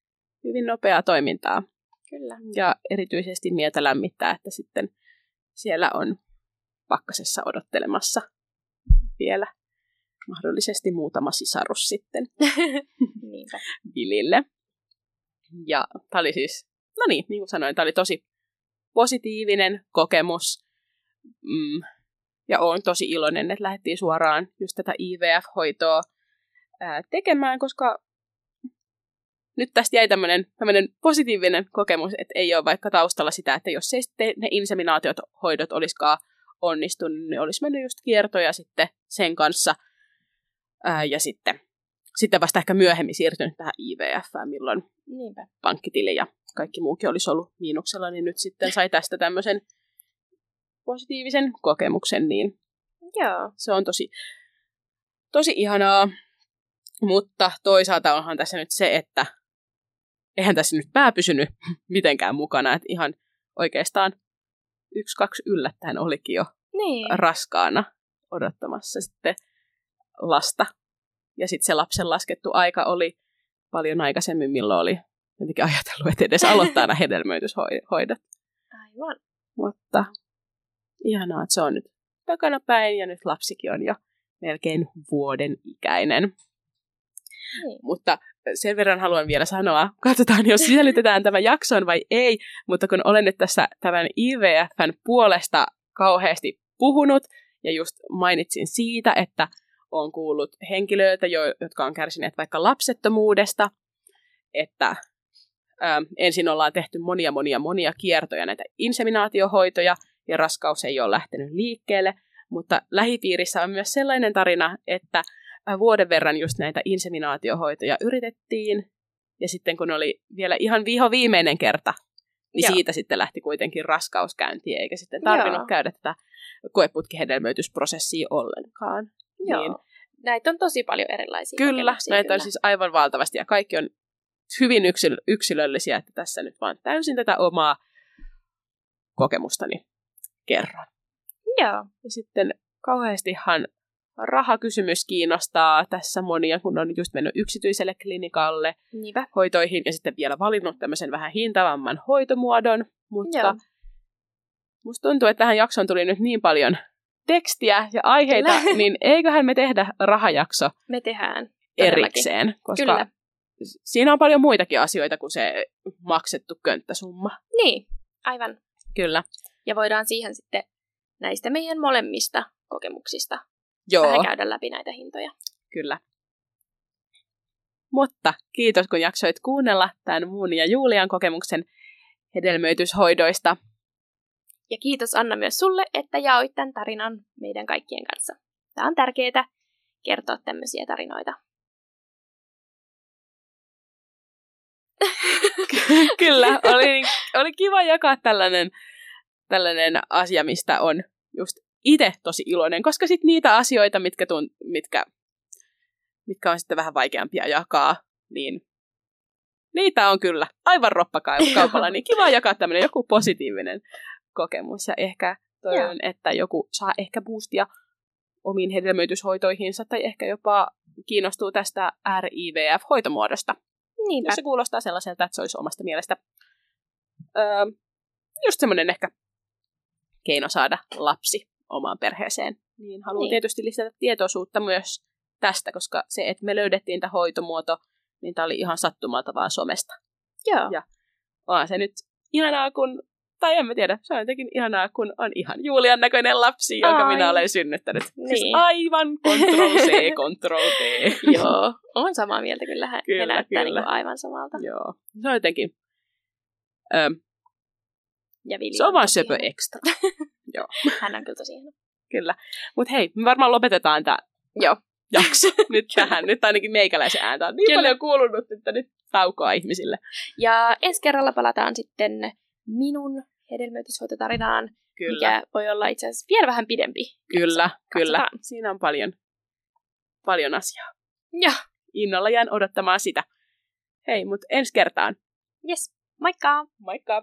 hyvin 0.44 0.66
nopeaa 0.66 1.02
toimintaa. 1.02 1.62
Kyllä. 2.10 2.36
Ja 2.56 2.76
erityisesti 2.90 3.50
mieltä 3.50 3.84
lämmittää, 3.84 4.30
että 4.30 4.50
sitten 4.50 4.88
siellä 5.54 5.90
on 5.94 6.16
pakkasessa 6.88 7.42
odottelemassa 7.46 8.20
vielä 9.18 9.46
mahdollisesti 10.28 10.92
muutama 10.92 11.30
sisarus 11.30 11.88
sitten 11.88 12.26
Vilille. 13.94 14.44
Ja 15.66 15.84
tämä 16.10 16.20
oli 16.20 16.32
siis, 16.32 16.66
no 16.98 17.04
niin, 17.08 17.24
niin 17.28 17.40
kuin 17.40 17.48
sanoin, 17.48 17.74
tämä 17.74 17.84
oli 17.84 17.92
tosi 17.92 18.24
positiivinen 18.94 19.84
kokemus. 19.90 20.64
Mm, 21.24 21.80
ja 22.48 22.60
olen 22.60 22.82
tosi 22.82 23.04
iloinen, 23.10 23.50
että 23.50 23.64
lähdettiin 23.64 23.98
suoraan 23.98 24.48
just 24.60 24.74
tätä 24.76 24.94
IVF-hoitoa 24.98 26.00
ää, 26.80 27.02
tekemään, 27.10 27.58
koska 27.58 27.98
nyt 29.56 29.70
tästä 29.74 29.96
jäi 29.96 30.08
tämmöinen 30.08 30.88
positiivinen 31.02 31.68
kokemus, 31.72 32.12
että 32.18 32.32
ei 32.34 32.54
ole 32.54 32.64
vaikka 32.64 32.90
taustalla 32.90 33.30
sitä, 33.30 33.54
että 33.54 33.70
jos 33.70 33.94
ei 33.94 34.02
sitten 34.02 34.34
ne 34.36 34.48
inseminaatiot, 34.50 35.16
hoidot 35.42 35.72
olisikaan 35.72 36.18
onnistunut, 36.62 37.28
niin 37.28 37.40
olisi 37.40 37.62
mennyt 37.62 37.82
just 37.82 37.98
kiertoja 38.04 38.52
sitten 38.52 38.88
sen 39.08 39.36
kanssa. 39.36 39.74
Ää, 40.84 41.04
ja 41.04 41.20
sitten, 41.20 41.60
sitten 42.18 42.40
vasta 42.40 42.58
ehkä 42.58 42.74
myöhemmin 42.74 43.14
siirtynyt 43.14 43.56
tähän 43.56 43.72
IVF, 43.78 44.26
milloin 44.44 44.82
Niinpä. 45.06 45.46
pankkitili 45.62 46.14
ja 46.14 46.26
kaikki 46.56 46.80
muukin 46.80 47.08
olisi 47.08 47.30
ollut 47.30 47.52
miinuksella, 47.60 48.10
niin 48.10 48.24
nyt 48.24 48.38
sitten 48.38 48.72
sai 48.72 48.90
tästä 48.90 49.18
tämmöisen 49.18 49.60
positiivisen 50.84 51.52
kokemuksen, 51.62 52.28
niin 52.28 52.58
Joo. 53.00 53.52
se 53.56 53.72
on 53.72 53.84
tosi, 53.84 54.10
tosi 55.32 55.52
ihanaa. 55.56 56.08
Mutta 57.02 57.50
toisaalta 57.62 58.14
onhan 58.14 58.36
tässä 58.36 58.56
nyt 58.56 58.70
se, 58.70 58.96
että 58.96 59.26
eihän 60.36 60.54
tässä 60.54 60.76
nyt 60.76 60.86
pää 60.92 61.12
pysynyt 61.12 61.48
mitenkään 61.88 62.34
mukana, 62.34 62.72
että 62.72 62.86
ihan 62.88 63.14
oikeastaan 63.58 64.12
yksi, 64.94 65.16
kaksi 65.16 65.42
yllättäen 65.46 65.98
olikin 65.98 66.34
jo 66.34 66.44
niin. 66.72 67.06
raskaana 67.18 67.84
odottamassa 68.30 69.00
sitten 69.00 69.34
lasta. 70.20 70.66
Ja 71.36 71.48
sitten 71.48 71.66
se 71.66 71.74
lapsen 71.74 72.10
laskettu 72.10 72.50
aika 72.52 72.84
oli 72.84 73.18
paljon 73.70 74.00
aikaisemmin, 74.00 74.50
milloin 74.50 74.80
oli 74.80 74.98
jotenkin 75.40 75.64
ajatellut, 75.64 76.12
että 76.12 76.24
edes 76.24 76.44
aloittaa 76.44 76.86
nämä 76.86 76.94
hedelmöityshoidot. 76.94 78.18
Aivan. 78.82 79.16
Mutta 79.56 80.04
ihanaa, 81.04 81.42
että 81.42 81.54
se 81.54 81.62
on 81.62 81.74
nyt 81.74 81.84
takana 82.26 82.60
päin 82.60 82.98
ja 82.98 83.06
nyt 83.06 83.24
lapsikin 83.24 83.72
on 83.72 83.82
jo 83.82 83.94
melkein 84.40 84.88
vuoden 85.10 85.56
ikäinen. 85.64 86.22
Niin. 86.22 87.78
Mutta 87.82 88.18
sen 88.54 88.76
verran 88.76 89.00
haluan 89.00 89.26
vielä 89.26 89.44
sanoa, 89.44 89.90
katsotaan 90.00 90.46
jos 90.46 90.60
sisällytetään 90.60 91.22
tämä 91.22 91.38
jaksoon 91.38 91.86
vai 91.86 92.00
ei, 92.10 92.38
mutta 92.68 92.88
kun 92.88 93.00
olen 93.04 93.24
nyt 93.24 93.38
tässä 93.38 93.68
tämän 93.80 94.06
IVFn 94.16 94.92
puolesta 95.04 95.66
kauheasti 95.96 96.60
puhunut 96.78 97.22
ja 97.64 97.72
just 97.72 97.96
mainitsin 98.10 98.66
siitä, 98.66 99.12
että 99.12 99.48
on 99.92 100.12
kuullut 100.12 100.56
henkilöitä, 100.70 101.26
jotka 101.60 101.84
on 101.84 101.94
kärsineet 101.94 102.34
vaikka 102.38 102.62
lapsettomuudesta, 102.62 103.70
että 104.54 104.96
ö, 105.70 105.86
ensin 106.16 106.48
ollaan 106.48 106.72
tehty 106.72 106.98
monia, 106.98 107.32
monia, 107.32 107.58
monia 107.58 107.92
kiertoja 107.98 108.46
näitä 108.46 108.64
inseminaatiohoitoja, 108.78 109.94
ja 110.28 110.36
raskaus 110.36 110.84
ei 110.84 111.00
ole 111.00 111.10
lähtenyt 111.10 111.52
liikkeelle, 111.52 112.14
mutta 112.50 112.82
lähipiirissä 112.90 113.62
on 113.62 113.70
myös 113.70 113.92
sellainen 113.92 114.32
tarina, 114.32 114.76
että 114.86 115.22
vuoden 115.78 116.08
verran 116.08 116.36
just 116.36 116.58
näitä 116.58 116.80
inseminaatiohoitoja 116.84 117.96
yritettiin, 118.00 118.92
ja 119.40 119.48
sitten 119.48 119.76
kun 119.76 119.90
oli 119.90 120.20
vielä 120.36 120.56
ihan 120.60 120.84
viho 120.84 121.10
viimeinen 121.10 121.58
kerta, 121.58 121.94
niin 122.54 122.64
Joo. 122.64 122.74
siitä 122.74 122.92
sitten 122.92 123.18
lähti 123.18 123.40
kuitenkin 123.40 123.84
raskauskäynti, 123.84 124.76
eikä 124.76 124.96
sitten 124.96 125.22
tarvinnut 125.22 125.58
Joo. 125.58 125.66
käydä 125.66 125.90
tätä 125.92 126.14
koeputkihedelmöitysprosessia 126.72 128.26
ollenkaan. 128.30 129.10
Joo. 129.46 129.60
Niin, 129.62 129.74
näitä 130.24 130.50
on 130.50 130.58
tosi 130.58 130.82
paljon 130.82 131.10
erilaisia 131.10 131.56
Kyllä, 131.56 131.96
näitä 132.10 132.26
kyllä. 132.26 132.34
on 132.34 132.40
siis 132.40 132.58
aivan 132.62 132.92
valtavasti, 132.92 133.38
ja 133.38 133.44
kaikki 133.44 133.76
on 133.76 133.88
hyvin 134.60 134.82
yksilöllisiä, 135.28 135.96
että 135.96 136.12
tässä 136.14 136.42
nyt 136.42 136.54
vaan 136.60 136.78
täysin 136.82 137.16
tätä 137.16 137.36
omaa 137.38 137.76
kokemustani 139.16 139.86
kerron. 140.46 140.86
Joo. 141.58 141.84
Ja 142.04 142.10
sitten 142.10 142.54
kauheastihan 142.80 143.68
rahakysymys 144.16 145.04
kiinnostaa 145.06 145.84
tässä 145.90 146.22
monia, 146.22 146.60
kun 146.60 146.78
on 146.78 146.96
just 146.96 147.14
mennyt 147.14 147.32
yksityiselle 147.36 147.94
klinikalle 148.02 148.74
Niinpä. 148.92 149.26
hoitoihin 149.36 149.82
ja 149.86 149.92
sitten 149.92 150.14
vielä 150.16 150.38
valinnut 150.38 150.78
tämmöisen 150.78 151.10
vähän 151.10 151.32
hintavamman 151.32 152.00
hoitomuodon, 152.08 152.84
mutta 153.10 153.38
Joo. 153.38 153.54
musta 154.84 155.08
tuntuu, 155.08 155.28
että 155.28 155.38
tähän 155.38 155.56
jaksoon 155.56 155.86
tuli 155.86 156.04
nyt 156.04 156.18
niin 156.18 156.40
paljon 156.40 156.76
tekstiä 157.26 157.88
ja 157.92 158.00
aiheita, 158.04 158.60
Kyllä. 158.60 158.76
niin 158.76 158.96
eiköhän 159.00 159.46
me 159.46 159.54
tehdä 159.54 159.86
rahajakso 159.98 160.70
me 160.88 161.00
tehdään 161.00 161.50
erikseen, 161.78 162.54
koska 162.62 162.84
Kyllä 162.84 163.06
siinä 163.84 164.12
on 164.12 164.18
paljon 164.18 164.40
muitakin 164.40 164.80
asioita 164.80 165.18
kuin 165.18 165.30
se 165.30 165.66
maksettu 166.00 166.54
könttäsumma. 166.64 167.30
Niin, 167.56 167.86
aivan. 168.24 168.58
Kyllä. 168.96 169.22
Ja 169.66 169.74
voidaan 169.74 170.06
siihen 170.06 170.34
sitten 170.34 170.62
näistä 171.20 171.50
meidän 171.50 171.80
molemmista 171.80 172.44
kokemuksista 172.68 173.38
Joo. 173.90 174.06
vähän 174.06 174.26
käydä 174.26 174.48
läpi 174.50 174.70
näitä 174.70 174.92
hintoja. 174.92 175.30
Kyllä. 175.72 175.98
Mutta 177.92 178.34
kiitos, 178.52 178.88
kun 178.88 179.00
jaksoit 179.00 179.40
kuunnella 179.40 179.90
tämän 180.04 180.28
muun 180.28 180.52
ja 180.52 180.70
Julian 180.70 181.08
kokemuksen 181.08 181.64
hedelmöityshoidoista. 182.34 183.56
Ja 184.72 184.78
kiitos 184.78 185.14
Anna 185.14 185.36
myös 185.36 185.58
sulle, 185.58 185.84
että 185.94 186.18
jaoit 186.18 186.54
tämän 186.54 186.72
tarinan 186.72 187.18
meidän 187.40 187.66
kaikkien 187.66 188.04
kanssa. 188.04 188.34
Tämä 188.74 188.88
on 188.88 188.94
tärkeää 188.94 189.44
kertoa 190.04 190.38
tämmöisiä 190.44 190.84
tarinoita 190.86 191.32
Kyllä, 196.18 196.60
oli, 196.64 197.02
oli 197.34 197.52
kiva 197.52 197.82
jakaa 197.82 198.16
tällainen, 198.16 198.70
tällainen 199.48 199.98
asia, 200.10 200.44
mistä 200.44 200.80
on 200.80 201.02
just 201.36 201.56
itse 201.84 202.12
tosi 202.22 202.42
iloinen, 202.46 202.82
koska 202.82 203.06
sitten 203.06 203.26
niitä 203.26 203.56
asioita, 203.56 203.98
mitkä, 203.98 204.26
tunt, 204.26 204.52
mitkä, 204.64 205.04
mitkä 206.26 206.50
on 206.50 206.58
sitten 206.58 206.76
vähän 206.76 206.94
vaikeampia 206.94 207.48
jakaa, 207.48 207.96
niin 208.30 208.60
niitä 209.74 210.10
on 210.10 210.20
kyllä 210.20 210.46
aivan 210.64 210.92
roppakaupalla, 210.92 211.90
niin 211.92 212.04
kiva 212.04 212.28
jakaa 212.28 212.54
tämmöinen 212.54 212.82
joku 212.82 213.02
positiivinen 213.02 213.80
kokemus 214.32 214.88
ja 214.88 214.94
ehkä 214.96 215.36
toivon, 215.62 215.98
että 216.02 216.32
joku 216.32 216.68
saa 216.72 216.92
ehkä 216.98 217.22
boostia 217.22 217.66
omiin 218.44 218.70
hedelmöityshoitoihinsa 218.70 219.84
tai 219.84 220.04
ehkä 220.04 220.26
jopa 220.26 220.68
kiinnostuu 221.06 221.52
tästä 221.52 221.92
RIVF-hoitomuodosta. 222.20 223.54
Niinpä. 224.08 224.34
Se 224.34 224.42
kuulostaa 224.42 224.80
sellaiselta, 224.80 225.24
että 225.24 225.34
se 225.34 225.42
olisi 225.42 225.58
omasta 225.58 225.84
mielestä 225.84 226.16
öö, 227.36 227.44
just 228.46 228.60
semmoinen 228.60 228.90
ehkä 228.90 229.08
keino 230.24 230.48
saada 230.48 230.78
lapsi 230.96 231.48
omaan 231.68 231.98
perheeseen. 231.98 232.56
Niin 232.78 233.02
haluan 233.02 233.22
niin. 233.22 233.30
tietysti 233.30 233.64
lisätä 233.64 233.90
tietoisuutta 233.98 234.60
myös 234.60 235.04
tästä, 235.40 235.72
koska 235.72 236.04
se, 236.08 236.28
että 236.28 236.44
me 236.44 236.56
löydettiin 236.56 237.00
tämä 237.00 237.10
hoitomuoto, 237.10 237.78
niin 238.20 238.34
tää 238.34 238.44
oli 238.44 238.58
ihan 238.58 238.78
sattumalta 238.78 239.34
vaan 239.34 239.50
somesta. 239.50 239.94
Joo. 240.46 240.68
Ja 240.72 240.82
onhan 241.46 241.68
se 241.68 241.78
nyt 241.78 241.92
ihanaa, 242.32 242.70
kun, 242.70 243.02
tai 243.42 243.56
en 243.56 243.66
mä 243.66 243.74
tiedä, 243.74 243.98
se 244.02 244.14
on 244.14 244.20
jotenkin 244.20 244.48
ihanaa, 244.54 244.88
kun 244.88 245.12
on 245.18 245.30
ihan 245.34 245.64
Julian 245.64 246.00
näköinen 246.00 246.40
lapsi, 246.40 246.80
jonka 246.80 247.06
Ai. 247.06 247.14
minä 247.14 247.30
olen 247.30 247.48
synnyttänyt. 247.48 248.02
Siis 248.02 248.42
Niin. 248.42 248.56
aivan 248.56 249.08
Ctrl 249.28 249.76
C, 249.76 249.90
Ctrl 250.18 250.56
T. 250.78 250.82
Joo, 251.34 251.74
on 251.94 252.14
samaa 252.14 252.40
mieltä 252.40 252.64
kyllä. 252.64 252.86
Hän 252.86 253.02
Kyllä, 253.06 253.26
näyttää 253.34 253.64
kyllä. 253.64 253.64
Niin 253.64 253.84
kuin 253.84 253.94
aivan 253.94 254.18
samalta. 254.18 254.58
Joo. 254.66 254.94
Se 255.22 255.28
on 255.28 255.34
jotenkin, 255.34 255.74
ö, 256.94 256.98
Ja 258.44 258.58
Vili 258.60 258.76
se 258.76 258.84
on 258.84 258.94
vaan 258.94 259.08
söpö 259.08 259.36
ekstra. 259.42 259.80
Hän 261.00 261.14
on 261.14 261.24
kyllä 261.24 261.36
tosi 261.36 261.52
ihana. 261.52 261.70
Kyllä. 262.10 262.34
Mutta 262.76 262.92
hei, 262.92 263.10
me 263.16 263.24
varmaan 263.24 263.52
lopetetaan 263.52 264.04
tämä 264.04 264.18
Joo. 264.56 264.76
jakso 265.12 265.48
nyt 265.72 265.84
tähän. 265.94 266.24
Nyt 266.26 266.44
ainakin 266.44 266.72
meikäläisen 266.72 267.22
ääntä 267.24 267.46
on 267.48 267.56
niin 267.56 267.66
Kyllä. 267.66 267.78
paljon 267.78 267.98
kuulunut, 267.98 268.52
että 268.58 268.72
nyt 268.72 268.86
taukoa 269.12 269.52
ihmisille. 269.52 269.96
Ja 270.38 270.76
ensi 270.82 271.00
kerralla 271.02 271.32
palataan 271.32 271.76
sitten 271.76 272.12
minun 272.66 273.22
hedelmöityshoitotarinaan, 273.52 274.70
Kyllä, 274.98 275.12
mikä 275.14 275.42
voi 275.54 275.68
olla 275.68 275.86
itse 275.88 276.06
asiassa 276.06 276.26
vielä 276.28 276.46
vähän 276.46 276.66
pidempi. 276.66 277.00
kyllä, 277.38 277.70
kyllä. 277.92 278.18
Katsotaan. 278.18 278.38
Siinä 278.42 278.70
on 278.70 278.78
paljon, 278.78 279.12
paljon 280.26 280.54
asiaa. 280.54 280.92
Joo, 281.32 281.52
Innolla 281.94 282.30
jään 282.30 282.52
odottamaan 282.52 283.00
sitä. 283.00 283.24
Hei, 284.06 284.24
mutta 284.24 284.46
ensi 284.50 284.72
kertaan. 284.74 285.16
yes. 285.68 285.94
Moikka! 286.20 286.66
Moikka! 286.78 287.22